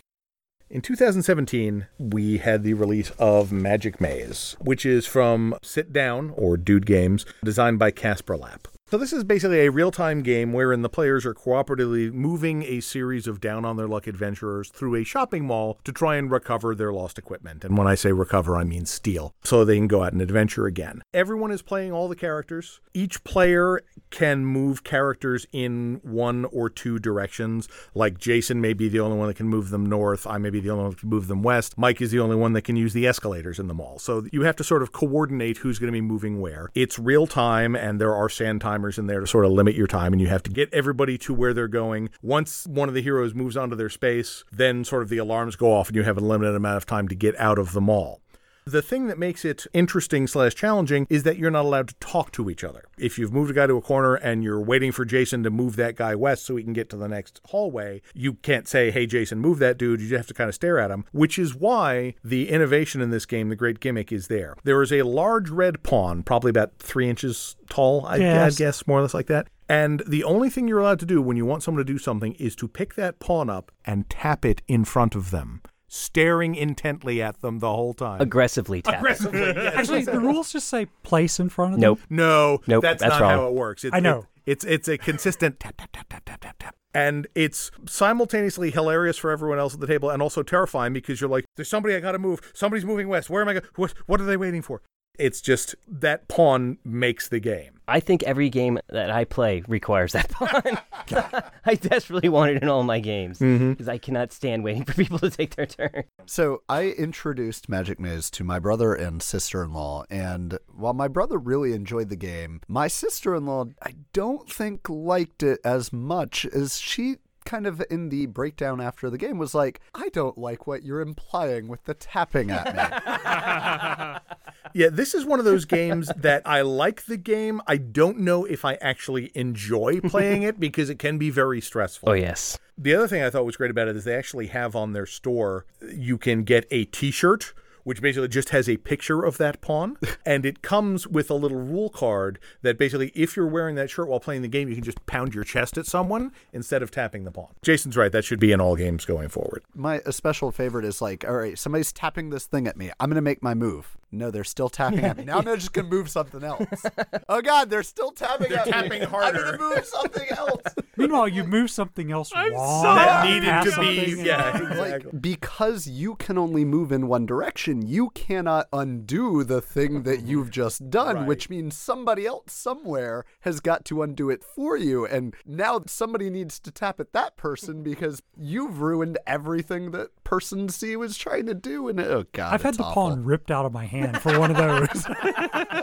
[0.69, 6.57] In 2017, we had the release of Magic Maze, which is from Sit Down or
[6.57, 8.67] Dude Games, designed by Kasper Lapp.
[8.91, 13.27] So this is basically a real-time game wherein the players are cooperatively moving a series
[13.27, 16.91] of down on their luck adventurers through a shopping mall to try and recover their
[16.91, 17.63] lost equipment.
[17.63, 20.65] And when I say recover, I mean steal, so they can go out and adventure
[20.65, 21.03] again.
[21.13, 22.81] Everyone is playing all the characters.
[22.95, 27.67] Each player can move characters in one or two directions.
[27.93, 30.25] Like Jason may be the only one that can move them north.
[30.25, 31.77] I may be the only one that can move them west.
[31.77, 33.99] Mike is the only one that can use the escalators in the mall.
[33.99, 36.69] So you have to sort of coordinate who's going to be moving where.
[36.75, 39.87] It's real time, and there are sand timers in there to sort of limit your
[39.87, 42.09] time, and you have to get everybody to where they're going.
[42.21, 45.73] Once one of the heroes moves onto their space, then sort of the alarms go
[45.73, 48.21] off, and you have a limited amount of time to get out of the mall.
[48.69, 52.31] The thing that makes it interesting slash challenging is that you're not allowed to talk
[52.33, 52.83] to each other.
[52.97, 55.75] If you've moved a guy to a corner and you're waiting for Jason to move
[55.77, 59.07] that guy west so he can get to the next hallway, you can't say, hey,
[59.07, 60.01] Jason, move that dude.
[60.01, 63.09] You just have to kind of stare at him, which is why the innovation in
[63.09, 64.55] this game, the great gimmick, is there.
[64.63, 68.55] There is a large red pawn, probably about three inches tall, I, Yes.
[68.55, 69.47] I guess, more or less like that.
[69.67, 72.33] And the only thing you're allowed to do when you want someone to do something
[72.33, 77.21] is to pick that pawn up and tap it in front of them, staring intently
[77.21, 78.21] at them the whole time.
[78.21, 78.99] Aggressively tap.
[78.99, 79.75] Aggressively, yes.
[79.75, 81.89] Actually, the rules just say place in front of them.
[81.89, 81.99] Nope.
[82.09, 83.31] No, Nope, that's, that's not wrong.
[83.31, 83.83] how it works.
[83.83, 84.19] It's, I know.
[84.19, 88.71] it- it's it's a consistent tap tap tap tap tap tap tap, and it's simultaneously
[88.71, 91.93] hilarious for everyone else at the table and also terrifying because you're like, there's somebody
[91.93, 92.39] I got to move.
[92.55, 93.29] Somebody's moving west.
[93.29, 93.53] Where am I?
[93.53, 93.65] going?
[93.75, 94.81] what what are they waiting for?
[95.19, 97.78] It's just that pawn makes the game.
[97.89, 100.79] I think every game that I play requires that pawn.
[101.65, 103.71] I desperately want it in all my games mm-hmm.
[103.71, 106.03] because I cannot stand waiting for people to take their turn.
[106.25, 111.73] So I introduced Magic Maze to my brother and sister-in-law, and while my brother really
[111.73, 117.65] enjoyed the game, my sister-in-law I don't think liked it as much as she kind
[117.65, 121.67] of in the breakdown after the game was like, I don't like what you're implying
[121.67, 124.35] with the tapping at me.
[124.73, 127.61] Yeah, this is one of those games that I like the game.
[127.67, 132.09] I don't know if I actually enjoy playing it because it can be very stressful.
[132.09, 132.57] Oh, yes.
[132.77, 135.05] The other thing I thought was great about it is they actually have on their
[135.05, 137.53] store, you can get a t shirt.
[137.89, 141.57] Which basically just has a picture of that pawn, and it comes with a little
[141.57, 144.83] rule card that basically, if you're wearing that shirt while playing the game, you can
[144.83, 147.51] just pound your chest at someone instead of tapping the pawn.
[147.63, 149.63] Jason's right; that should be in all games going forward.
[149.73, 152.91] my special favorite is like, all right, somebody's tapping this thing at me.
[152.99, 153.97] I'm gonna make my move.
[154.11, 155.23] No, they're still tapping at me.
[155.25, 156.83] Now I'm just gonna move something else.
[157.29, 158.71] oh God, they're still tapping They're at me.
[158.71, 159.37] tapping harder.
[159.39, 159.57] I'm harder.
[159.57, 160.61] gonna move something else.
[160.97, 162.83] Meanwhile, you move something else I'm wrong.
[162.83, 164.77] so- That needed to be, yeah, exactly.
[165.11, 170.21] Like because you can only move in one direction, you cannot undo the thing that
[170.25, 171.27] you've just done, Right.
[171.27, 175.05] which means somebody else somewhere has got to undo it for you.
[175.05, 180.69] And now somebody needs to tap at that person because you've ruined everything that person
[180.69, 181.87] C was trying to do.
[181.87, 183.09] And oh god, I've had the awful.
[183.09, 185.05] pawn ripped out of my hand for one of those.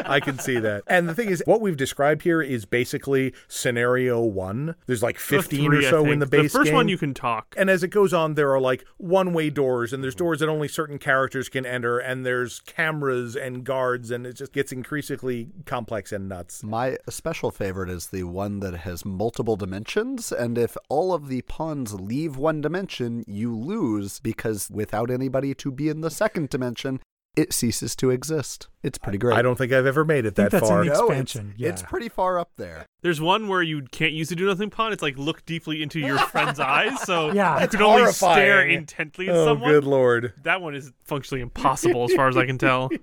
[0.08, 0.84] I can see that.
[0.86, 4.74] And the thing is, what we've described here is basically scenario one.
[4.86, 7.54] There's like 15 three, or so in the base The first one you can talk.
[7.58, 10.48] And as it goes on, there are like one way doors, and there's doors that
[10.48, 15.48] only certain characters can enter, and there's cameras and guards, and it just gets increasingly
[15.64, 16.62] complex and nuts.
[16.62, 21.42] My special favorite is the one that has multiple dimensions, and if all of the
[21.42, 27.00] pawns leave one dimension, you lose because without anybody to be in the second dimension,
[27.36, 28.68] it ceases to exist.
[28.82, 29.36] It's pretty great.
[29.36, 30.82] I don't think I've ever made it think that that's far.
[30.82, 31.88] in the expansion, It's, it's yeah.
[31.88, 32.86] pretty far up there.
[33.02, 34.92] There's one where you can't use the do nothing pawn.
[34.92, 37.54] It's like look deeply into your friend's eyes, so Yeah.
[37.54, 38.70] you That's can only stare horrifying.
[38.74, 39.70] intently at oh, someone.
[39.70, 40.32] good lord.
[40.42, 42.90] That one is functionally impossible as far as I can tell.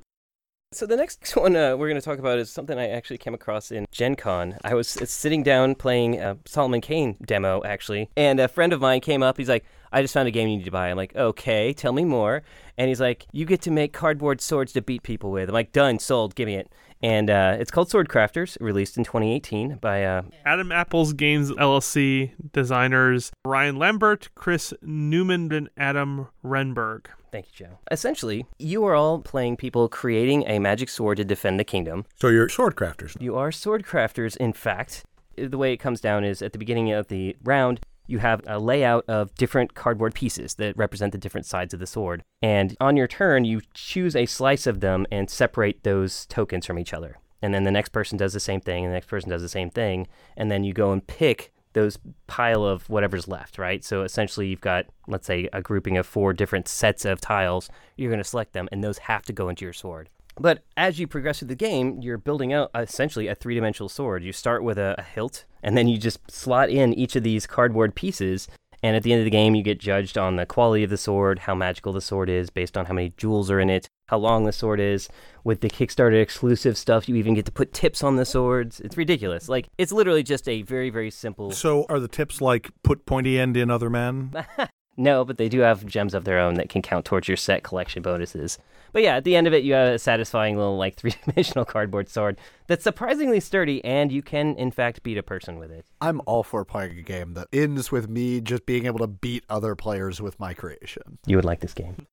[0.74, 3.36] So the next one uh, we're going to talk about is something I actually came
[3.36, 4.58] across in Gen Con.
[4.64, 8.82] I was uh, sitting down playing a Solomon Kane demo, actually, and a friend of
[8.82, 9.38] mine came up.
[9.38, 10.90] He's like, I just found a game you need to buy.
[10.90, 12.42] I'm like, okay, tell me more.
[12.78, 15.50] And he's like, you get to make cardboard swords to beat people with.
[15.50, 16.72] I'm like, done, sold, give me it.
[17.04, 22.32] And uh, it's called Sword Crafters, released in 2018 by uh, Adam Apples Games LLC
[22.54, 27.08] designers Ryan Lambert, Chris Newman, and Adam Rehberg.
[27.32, 27.80] Thank you, Joe.
[27.92, 32.06] Essentially, you are all playing people creating a magic sword to defend the kingdom.
[32.20, 33.20] So you're sword crafters.
[33.22, 35.04] You are sword crafters, in fact.
[35.36, 38.60] The way it comes down is at the beginning of the round, you have a
[38.60, 42.24] layout of different cardboard pieces that represent the different sides of the sword.
[42.42, 46.80] And on your turn, you choose a slice of them and separate those tokens from
[46.80, 47.18] each other.
[47.42, 49.50] And then the next person does the same thing, and the next person does the
[49.50, 50.08] same thing.
[50.38, 51.98] And then you go and pick those
[52.28, 53.84] pile of whatever's left, right?
[53.84, 57.70] So essentially, you've got, let's say, a grouping of four different sets of tiles.
[57.98, 60.10] You're going to select them, and those have to go into your sword.
[60.40, 64.24] But as you progress through the game, you're building out essentially a three dimensional sword.
[64.24, 67.48] You start with a, a hilt, and then you just slot in each of these
[67.48, 68.48] cardboard pieces.
[68.84, 70.98] And at the end of the game, you get judged on the quality of the
[70.98, 74.18] sword, how magical the sword is, based on how many jewels are in it, how
[74.18, 75.08] long the sword is.
[75.46, 78.82] With the Kickstarter exclusive stuff, you even get to put tips on the swords.
[78.82, 79.48] It's ridiculous.
[79.48, 81.52] Like, it's literally just a very, very simple.
[81.52, 84.34] So are the tips like put pointy end in other men?
[84.96, 87.64] No, but they do have gems of their own that can count towards your set
[87.64, 88.60] collection bonuses.
[88.92, 91.66] But yeah, at the end of it, you have a satisfying little like three dimensional
[91.66, 95.86] cardboard sword that's surprisingly sturdy, and you can in fact beat a person with it.
[96.00, 99.44] I'm all for playing a game that ends with me just being able to beat
[99.50, 101.18] other players with my creation.
[101.26, 102.08] You would like this game.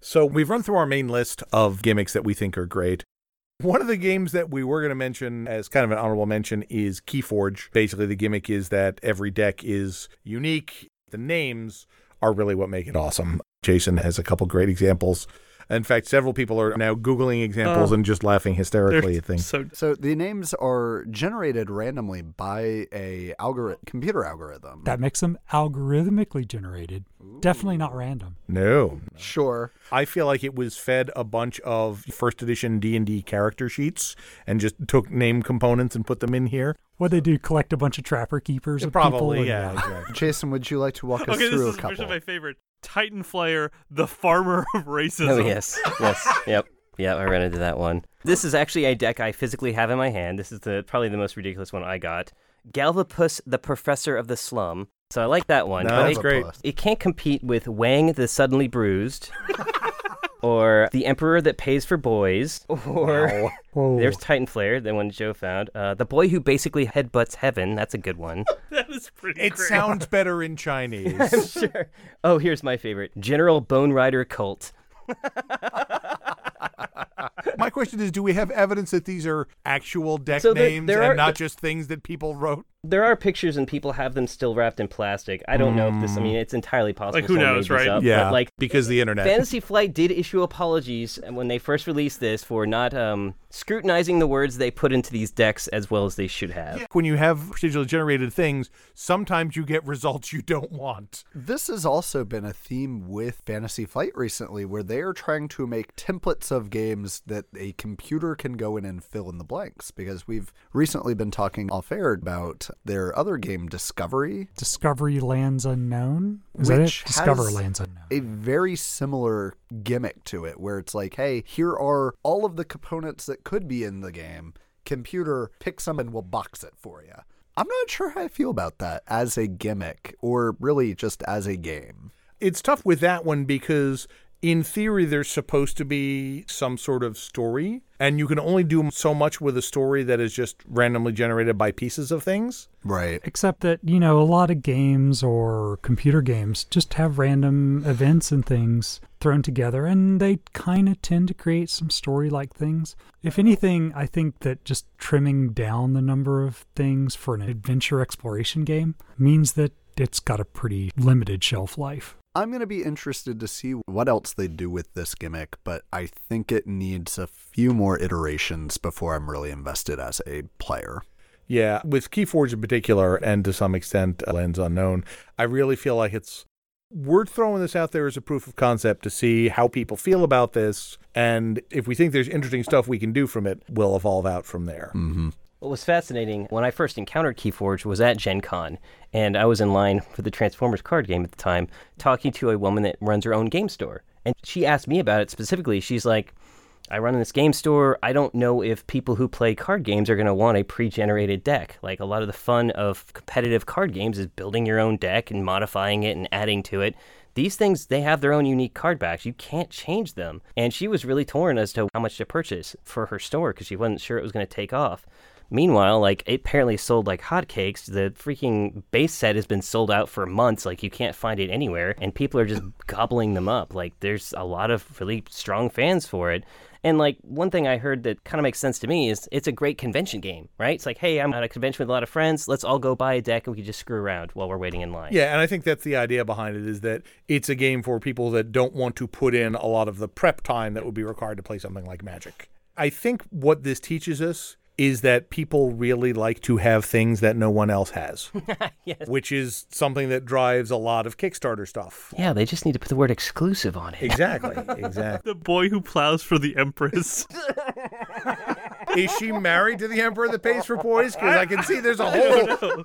[0.00, 3.04] So we've run through our main list of gimmicks that we think are great.
[3.60, 6.24] One of the games that we were going to mention as kind of an honorable
[6.24, 7.70] mention is Keyforge.
[7.72, 10.88] Basically, the gimmick is that every deck is unique.
[11.10, 11.86] The names
[12.22, 13.40] are really what make it awesome.
[13.62, 15.26] Jason has a couple great examples.
[15.68, 17.94] In fact, several people are now Googling examples Oh.
[17.94, 19.46] and just laughing hysterically at things.
[19.46, 24.82] So So the names are generated randomly by a algorithm, computer algorithm.
[24.84, 27.04] That makes them algorithmically generated.
[27.40, 28.34] Definitely not random.
[28.48, 29.00] No.
[29.16, 29.72] sure.
[29.92, 34.16] I feel like it was fed a bunch of first edition D&D character sheets
[34.48, 36.74] and just took name components and put them in here.
[37.00, 39.46] What they do, collect a bunch of trapper keepers of Probably, people.
[39.46, 40.12] yeah, and, exactly.
[40.12, 41.92] Jason, would you like to walk us okay, this through is a couple?
[41.92, 42.58] officially my favorite.
[42.82, 45.28] Titan Flayer, the farmer of racism.
[45.30, 46.66] Oh yes, yes, yep,
[46.98, 47.16] yep.
[47.16, 48.04] I ran into that one.
[48.24, 50.38] This is actually a deck I physically have in my hand.
[50.38, 52.32] This is the probably the most ridiculous one I got.
[52.70, 54.88] Galvapus, the Professor of the Slum.
[55.08, 55.86] So I like that one.
[55.86, 56.44] No, but that's it, great.
[56.62, 59.30] It can't compete with Wang, the Suddenly Bruised.
[60.42, 63.98] or The Emperor That Pays for Boys, or Whoa.
[63.98, 65.70] there's Titan Flare, the one Joe found.
[65.74, 68.44] Uh, the Boy Who Basically Headbutts Heaven, that's a good one.
[68.70, 69.68] That is pretty It great.
[69.68, 71.50] sounds better in Chinese.
[71.52, 71.88] sure.
[72.24, 74.72] Oh, here's my favorite General Bone Rider Cult.
[77.58, 80.86] My question is do we have evidence that these are actual deck So there- names
[80.86, 82.66] there and are- not just things that people wrote?
[82.82, 85.42] There are pictures and people have them still wrapped in plastic.
[85.46, 87.20] I don't know if this, I mean, it's entirely possible.
[87.20, 87.86] Like, who knows, right?
[87.86, 89.26] up, Yeah, But like, because the internet.
[89.26, 94.26] Fantasy Flight did issue apologies when they first released this for not um, scrutinizing the
[94.26, 96.86] words they put into these decks as well as they should have.
[96.92, 101.22] when you have procedurally generated things, sometimes you get results you don't want.
[101.34, 105.66] This has also been a theme with Fantasy Flight recently, where they are trying to
[105.66, 109.90] make templates of games that a computer can go in and fill in the blanks.
[109.90, 116.42] Because we've recently been talking off air about their other game, Discovery, Discovery Lands Unknown?
[116.56, 116.82] Is that it?
[116.82, 118.04] Which Discover has Lands Unknown.
[118.12, 122.64] a very similar gimmick to it, where it's like, hey, here are all of the
[122.64, 124.54] components that could be in the game.
[124.84, 127.14] Computer, pick some and we'll box it for you.
[127.56, 131.46] I'm not sure how I feel about that as a gimmick, or really just as
[131.46, 132.12] a game.
[132.40, 134.08] It's tough with that one because
[134.42, 138.90] in theory there's supposed to be some sort of story and you can only do
[138.90, 142.66] so much with a story that is just randomly generated by pieces of things.
[142.82, 143.20] Right.
[143.24, 148.32] Except that, you know, a lot of games or computer games just have random events
[148.32, 152.96] and things thrown together, and they kind of tend to create some story like things.
[153.22, 158.00] If anything, I think that just trimming down the number of things for an adventure
[158.00, 162.16] exploration game means that it's got a pretty limited shelf life.
[162.34, 165.82] I'm going to be interested to see what else they do with this gimmick, but
[165.92, 171.02] I think it needs a few more iterations before I'm really invested as a player.
[171.48, 175.04] Yeah, with Keyforge in particular, and to some extent uh, Lands Unknown,
[175.36, 176.44] I really feel like it's
[176.92, 180.22] worth throwing this out there as a proof of concept to see how people feel
[180.22, 183.96] about this, and if we think there's interesting stuff we can do from it, we'll
[183.96, 184.92] evolve out from there.
[184.94, 185.30] Mm-hmm.
[185.60, 188.78] What was fascinating when I first encountered Keyforge was at Gen Con,
[189.12, 192.48] and I was in line for the Transformers card game at the time, talking to
[192.48, 194.02] a woman that runs her own game store.
[194.24, 195.80] And she asked me about it specifically.
[195.80, 196.32] She's like,
[196.90, 197.98] I run in this game store.
[198.02, 200.88] I don't know if people who play card games are going to want a pre
[200.88, 201.76] generated deck.
[201.82, 205.30] Like, a lot of the fun of competitive card games is building your own deck
[205.30, 206.94] and modifying it and adding to it.
[207.34, 209.26] These things, they have their own unique card backs.
[209.26, 210.40] You can't change them.
[210.56, 213.66] And she was really torn as to how much to purchase for her store because
[213.66, 215.04] she wasn't sure it was going to take off.
[215.50, 217.84] Meanwhile, like it apparently sold like hotcakes.
[217.86, 220.64] The freaking base set has been sold out for months.
[220.64, 223.74] Like you can't find it anywhere, and people are just gobbling them up.
[223.74, 226.44] Like there's a lot of really strong fans for it.
[226.82, 229.46] And like one thing I heard that kind of makes sense to me is it's
[229.46, 230.74] a great convention game, right?
[230.74, 232.48] It's like, hey, I'm at a convention with a lot of friends.
[232.48, 234.80] Let's all go buy a deck and we can just screw around while we're waiting
[234.80, 235.12] in line.
[235.12, 238.00] Yeah, and I think that's the idea behind it is that it's a game for
[238.00, 240.94] people that don't want to put in a lot of the prep time that would
[240.94, 242.48] be required to play something like Magic.
[242.78, 247.36] I think what this teaches us is that people really like to have things that
[247.36, 248.30] no one else has,
[248.86, 249.06] yes.
[249.06, 252.14] which is something that drives a lot of Kickstarter stuff.
[252.16, 254.02] Yeah, they just need to put the word exclusive on it.
[254.02, 255.32] Exactly, exactly.
[255.32, 257.26] The boy who plows for the Empress.
[258.96, 261.14] Is she married to the Emperor that pays for boys?
[261.14, 262.82] Because I can see there's a whole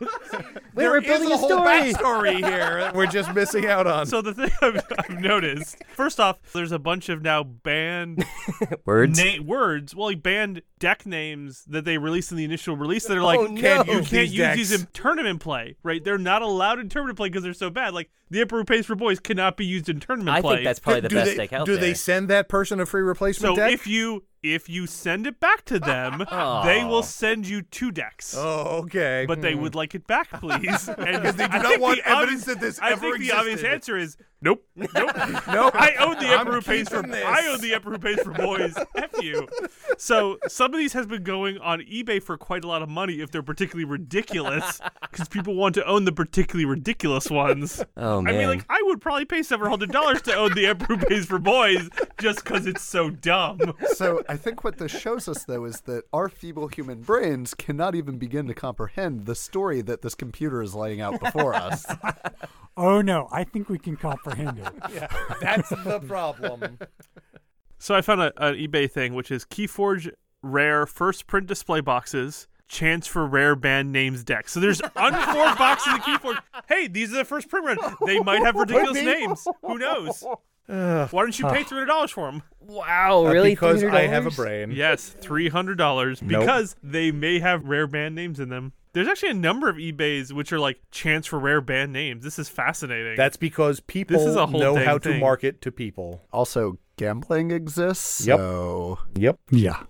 [0.73, 1.67] there we're is building a a whole story.
[1.93, 4.05] backstory here that we're just missing out on.
[4.05, 8.25] so the thing I've, I've noticed, first off, there's a bunch of now banned
[8.85, 9.17] Words.
[9.23, 13.17] na- words, well, like banned deck names that they released in the initial release that
[13.17, 14.57] are oh, like, Oh, Can't you use can't these use decks.
[14.57, 16.03] these in tournament play, right?
[16.03, 17.93] They're not allowed in tournament play because they're so bad.
[17.93, 20.55] Like the Emperor Who Pays for Boys cannot be used in tournament I play.
[20.57, 21.81] think that's probably the do best they, deck out do there.
[21.81, 23.55] they send that person a free replacement so.
[23.55, 23.71] deck?
[23.71, 24.23] If you
[24.53, 26.19] if you send it back to them,
[26.65, 28.35] they will send you two decks.
[28.37, 29.25] oh, okay.
[29.27, 29.61] But they hmm.
[29.61, 30.89] would like it back, please.
[31.05, 34.17] Because they do not want evidence that this I ever think the obvious answer is
[34.45, 34.91] nope, nope,
[35.47, 35.75] Nope.
[35.75, 37.25] I own the I'm Emperor Who Pays for keeping this.
[37.25, 38.77] I own the Emperor Who Pays for Boys.
[38.95, 39.47] F you.
[39.97, 43.21] So some of these has been going on eBay for quite a lot of money
[43.21, 47.83] if they're particularly ridiculous, because people want to own the particularly ridiculous ones.
[47.97, 48.33] Oh man.
[48.33, 51.05] I mean, like I would probably pay several hundred dollars to own the Emperor Who
[51.05, 51.89] Pays for Boys
[52.19, 53.59] just because it's so dumb.
[53.95, 57.95] So I think what this shows us, though, is that our feeble human brains cannot
[57.95, 61.85] even begin to comprehend the story that this computer is laying out before us.
[62.77, 65.09] Oh no, I think we can comprehend it.
[65.41, 66.77] That's the problem.
[67.77, 70.11] So I found a, an eBay thing, which is Keyforge
[70.41, 72.47] rare first print display boxes.
[72.67, 74.51] Chance for rare band names decks.
[74.53, 76.39] So there's unformed boxes of the Keyforge.
[76.67, 77.95] Hey, these are the first print run.
[78.05, 79.47] They might have ridiculous names.
[79.61, 80.23] Who knows?
[80.67, 82.41] Why don't you pay three hundred dollars for them?
[82.61, 83.51] wow, uh, really?
[83.51, 84.71] because I have a brain.
[84.71, 86.41] Yes, three hundred dollars Nope.
[86.41, 88.73] because they may have rare band names in them.
[88.95, 92.23] There's actually a number of eBays which are like chance for rare band names.
[92.23, 93.17] This is fascinating.
[93.17, 95.19] That's because people This is a whole know dang how to thing.
[95.19, 96.21] market to people.
[96.31, 98.25] Also, gambling exists.
[98.25, 98.39] Yep.
[98.39, 99.37] So Yep.
[99.51, 99.83] Yeah.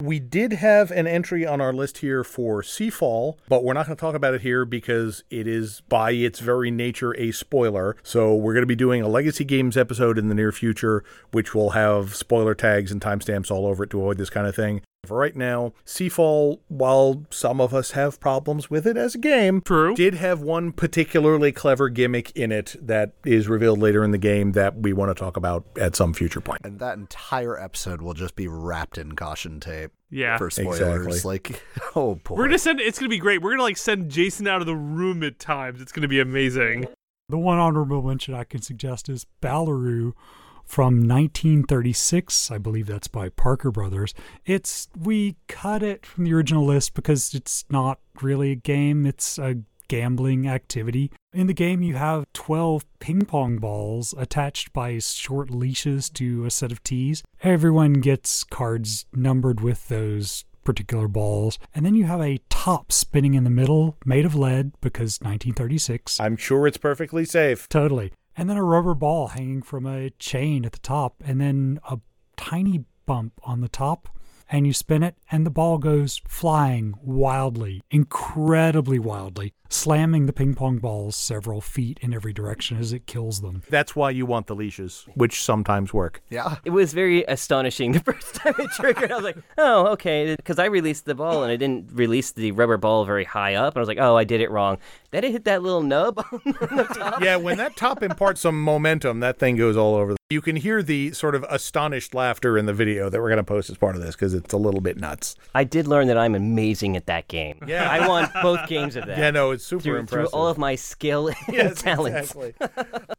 [0.00, 3.96] We did have an entry on our list here for Seafall, but we're not going
[3.96, 7.96] to talk about it here because it is by its very nature a spoiler.
[8.04, 11.02] So we're going to be doing a Legacy Games episode in the near future,
[11.32, 14.54] which will have spoiler tags and timestamps all over it to avoid this kind of
[14.54, 14.82] thing.
[15.04, 19.60] For right now, Seafall, while some of us have problems with it as a game,
[19.60, 19.96] True.
[19.96, 24.52] did have one particularly clever gimmick in it that is revealed later in the game
[24.52, 26.60] that we want to talk about at some future point.
[26.62, 30.38] and that entire episode will just be wrapped in caution tape Yeah.
[30.38, 30.78] for spoilers.
[30.80, 31.20] Exactly.
[31.28, 31.62] Like,
[31.96, 32.36] oh boy.
[32.36, 32.80] We're gonna send.
[32.80, 33.42] It's gonna be great.
[33.42, 35.82] We're gonna like send Jason out of the room at times.
[35.82, 36.86] It's gonna be amazing.
[37.28, 40.14] The one honorable mention I can suggest is Ballaroo
[40.72, 42.50] from 1936.
[42.50, 44.14] I believe that's by Parker Brothers.
[44.46, 49.04] It's we cut it from the original list because it's not really a game.
[49.04, 49.56] It's a
[49.88, 51.12] gambling activity.
[51.34, 56.50] In the game, you have 12 ping pong balls attached by short leashes to a
[56.50, 57.22] set of tees.
[57.42, 61.58] Everyone gets cards numbered with those particular balls.
[61.74, 66.18] And then you have a top spinning in the middle made of lead because 1936.
[66.18, 67.68] I'm sure it's perfectly safe.
[67.68, 68.12] Totally.
[68.36, 71.98] And then a rubber ball hanging from a chain at the top, and then a
[72.36, 74.08] tiny bump on the top.
[74.54, 80.52] And you spin it, and the ball goes flying wildly, incredibly wildly, slamming the ping
[80.54, 83.62] pong balls several feet in every direction as it kills them.
[83.70, 86.22] That's why you want the leashes, which sometimes work.
[86.28, 86.56] yeah.
[86.66, 89.10] It was very astonishing the first time it triggered.
[89.10, 90.36] I was like, oh, okay.
[90.36, 93.72] Because I released the ball and I didn't release the rubber ball very high up.
[93.74, 94.76] And I was like, oh, I did it wrong.
[95.12, 97.22] Then it hit that little nub on the top.
[97.22, 100.14] Yeah, when that top imparts some momentum, that thing goes all over.
[100.32, 103.44] You can hear the sort of astonished laughter in the video that we're going to
[103.44, 105.36] post as part of this because it's a little bit nuts.
[105.54, 107.58] I did learn that I'm amazing at that game.
[107.66, 107.86] Yeah.
[107.90, 109.18] I won both games of that.
[109.18, 112.34] Yeah, no, it's super through, through all of my skill and Yes, talents.
[112.34, 112.54] exactly.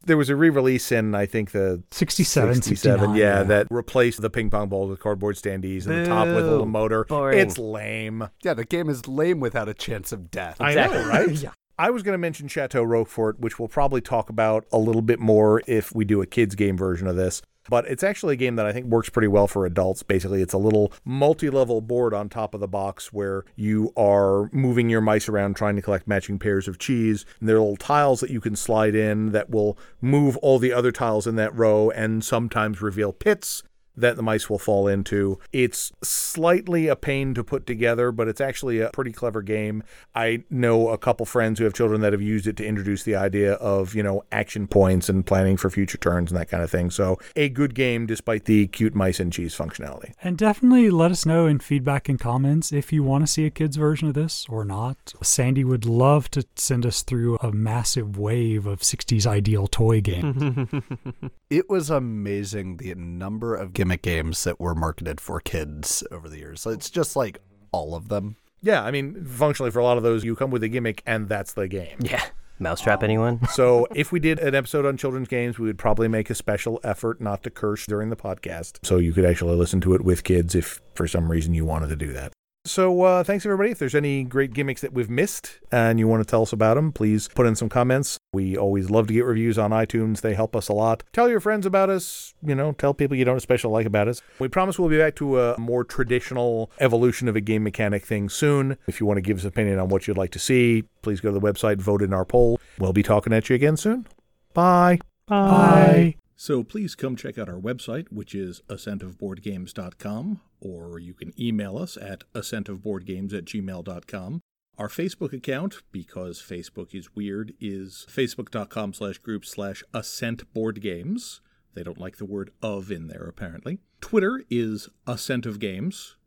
[0.03, 3.43] there was a re-release in I think the 67, 67, yeah, yeah.
[3.43, 6.66] that replaced the ping pong balls with cardboard standees and the top with a little
[6.66, 7.03] motor.
[7.05, 7.38] Boring.
[7.38, 8.28] It's lame.
[8.43, 10.57] Yeah, the game is lame without a chance of death.
[10.59, 11.30] I know, right?
[11.30, 11.51] Yeah.
[11.78, 15.20] I was going to mention Chateau Roquefort, which we'll probably talk about a little bit
[15.20, 17.42] more if we do a kids game version of this.
[17.70, 20.04] But it's actually a game that I think works pretty well for adults.
[20.04, 24.50] Basically, it's a little multi level board on top of the box where you are
[24.52, 27.26] moving your mice around trying to collect matching pairs of cheese.
[27.40, 30.74] And there are little tiles that you can slide in that will move all the
[30.74, 33.64] other tiles in that row and sometimes reveal pits
[33.96, 35.39] that the mice will fall into.
[35.52, 39.84] It's slightly a pain to put together, but it's actually a pretty clever game.
[40.16, 43.16] I know a couple friends who have children that have used it to introduce the
[43.16, 46.72] idea of, you know, action points and planning for future turns and that kind of
[46.72, 46.89] thing.
[46.89, 50.14] So, a good game despite the cute mice and cheese functionality.
[50.22, 53.50] And definitely let us know in feedback and comments if you want to see a
[53.50, 55.14] kid's version of this or not.
[55.22, 60.70] Sandy would love to send us through a massive wave of 60s ideal toy games.
[61.54, 66.38] It was amazing the number of gimmick games that were marketed for kids over the
[66.38, 66.62] years.
[66.62, 67.40] So It's just like
[67.74, 68.38] all of them.
[68.62, 71.28] Yeah, I mean, functionally for a lot of those, you come with a gimmick and
[71.28, 71.98] that's the game.
[72.00, 72.24] Yeah.
[72.60, 73.42] Mousetrap, anyone?
[73.52, 76.80] So, if we did an episode on children's games, we would probably make a special
[76.82, 78.78] effort not to curse during the podcast.
[78.84, 81.90] So, you could actually listen to it with kids if for some reason you wanted
[81.90, 82.32] to do that.
[82.66, 83.72] So, uh, thanks everybody.
[83.72, 86.76] If there's any great gimmicks that we've missed and you want to tell us about
[86.76, 88.18] them, please put in some comments.
[88.32, 91.03] We always love to get reviews on iTunes, they help us a lot.
[91.11, 94.22] Tell your friends about us, you know, tell people you don't especially like about us.
[94.39, 98.30] We promise we'll be back to a more traditional evolution of a game mechanic thing
[98.30, 98.78] soon.
[98.88, 101.20] If you want to give us an opinion on what you'd like to see, please
[101.20, 102.61] go to the website, vote in our poll.
[102.80, 104.07] We'll be talking at you again soon.
[104.53, 104.99] Bye.
[105.28, 106.16] Bye.
[106.44, 111.96] So please come check out our website, which is ascentofboardgames.com, or you can email us
[111.96, 114.41] at ascentofboardgames at gmail.com.
[114.78, 121.39] Our Facebook account, because Facebook is weird, is facebook.com slash group slash ascentboardgames.
[121.76, 123.80] They don't like the word of in there, apparently.
[124.02, 126.18] Twitter is ascent of games.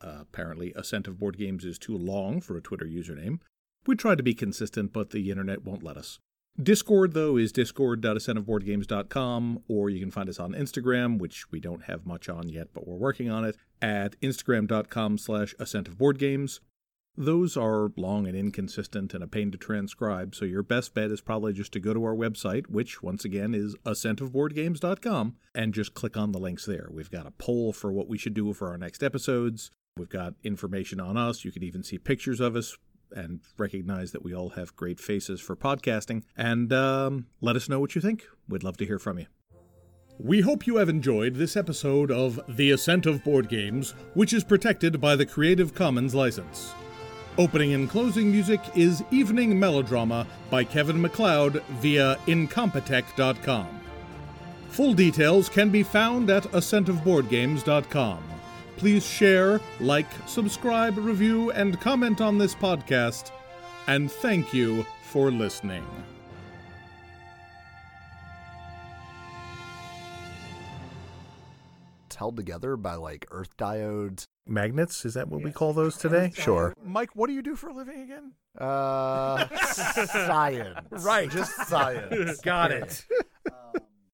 [0.00, 3.40] Uh, apparently, ascent of board games is too long for a Twitter username.
[3.84, 6.18] We try to be consistent, but the internet won't let us.
[6.60, 12.04] Discord, though, is discord.ascentofboardgames.com, or you can find us on Instagram, which we don't have
[12.04, 16.60] much on yet, but we're working on it, at instagram.com slash ascentofboardgames.
[17.16, 21.20] Those are long and inconsistent and a pain to transcribe, so your best bet is
[21.20, 26.16] probably just to go to our website, which, once again, is ascentofboardgames.com, and just click
[26.16, 26.88] on the links there.
[26.90, 29.70] We've got a poll for what we should do for our next episodes.
[29.96, 31.44] We've got information on us.
[31.44, 32.76] You can even see pictures of us
[33.12, 36.22] and recognize that we all have great faces for podcasting.
[36.36, 38.24] And um, let us know what you think.
[38.48, 39.26] We'd love to hear from you.
[40.18, 44.44] We hope you have enjoyed this episode of The Ascent of Board Games, which is
[44.44, 46.74] protected by the Creative Commons license.
[47.38, 53.80] Opening and closing music is Evening Melodrama by Kevin MacLeod via Incompetech.com.
[54.68, 58.22] Full details can be found at ascentofboardgames.com.
[58.80, 63.30] Please share, like, subscribe, review, and comment on this podcast.
[63.88, 65.84] And thank you for listening.
[72.06, 74.24] It's held together by like earth diodes.
[74.46, 75.04] Magnets?
[75.04, 76.32] Is that what we call those today?
[76.34, 76.72] Sure.
[76.82, 78.32] Mike, what do you do for a living again?
[78.58, 81.04] Uh, science.
[81.04, 81.30] Right.
[81.30, 82.40] Just science.
[82.42, 83.04] Got it.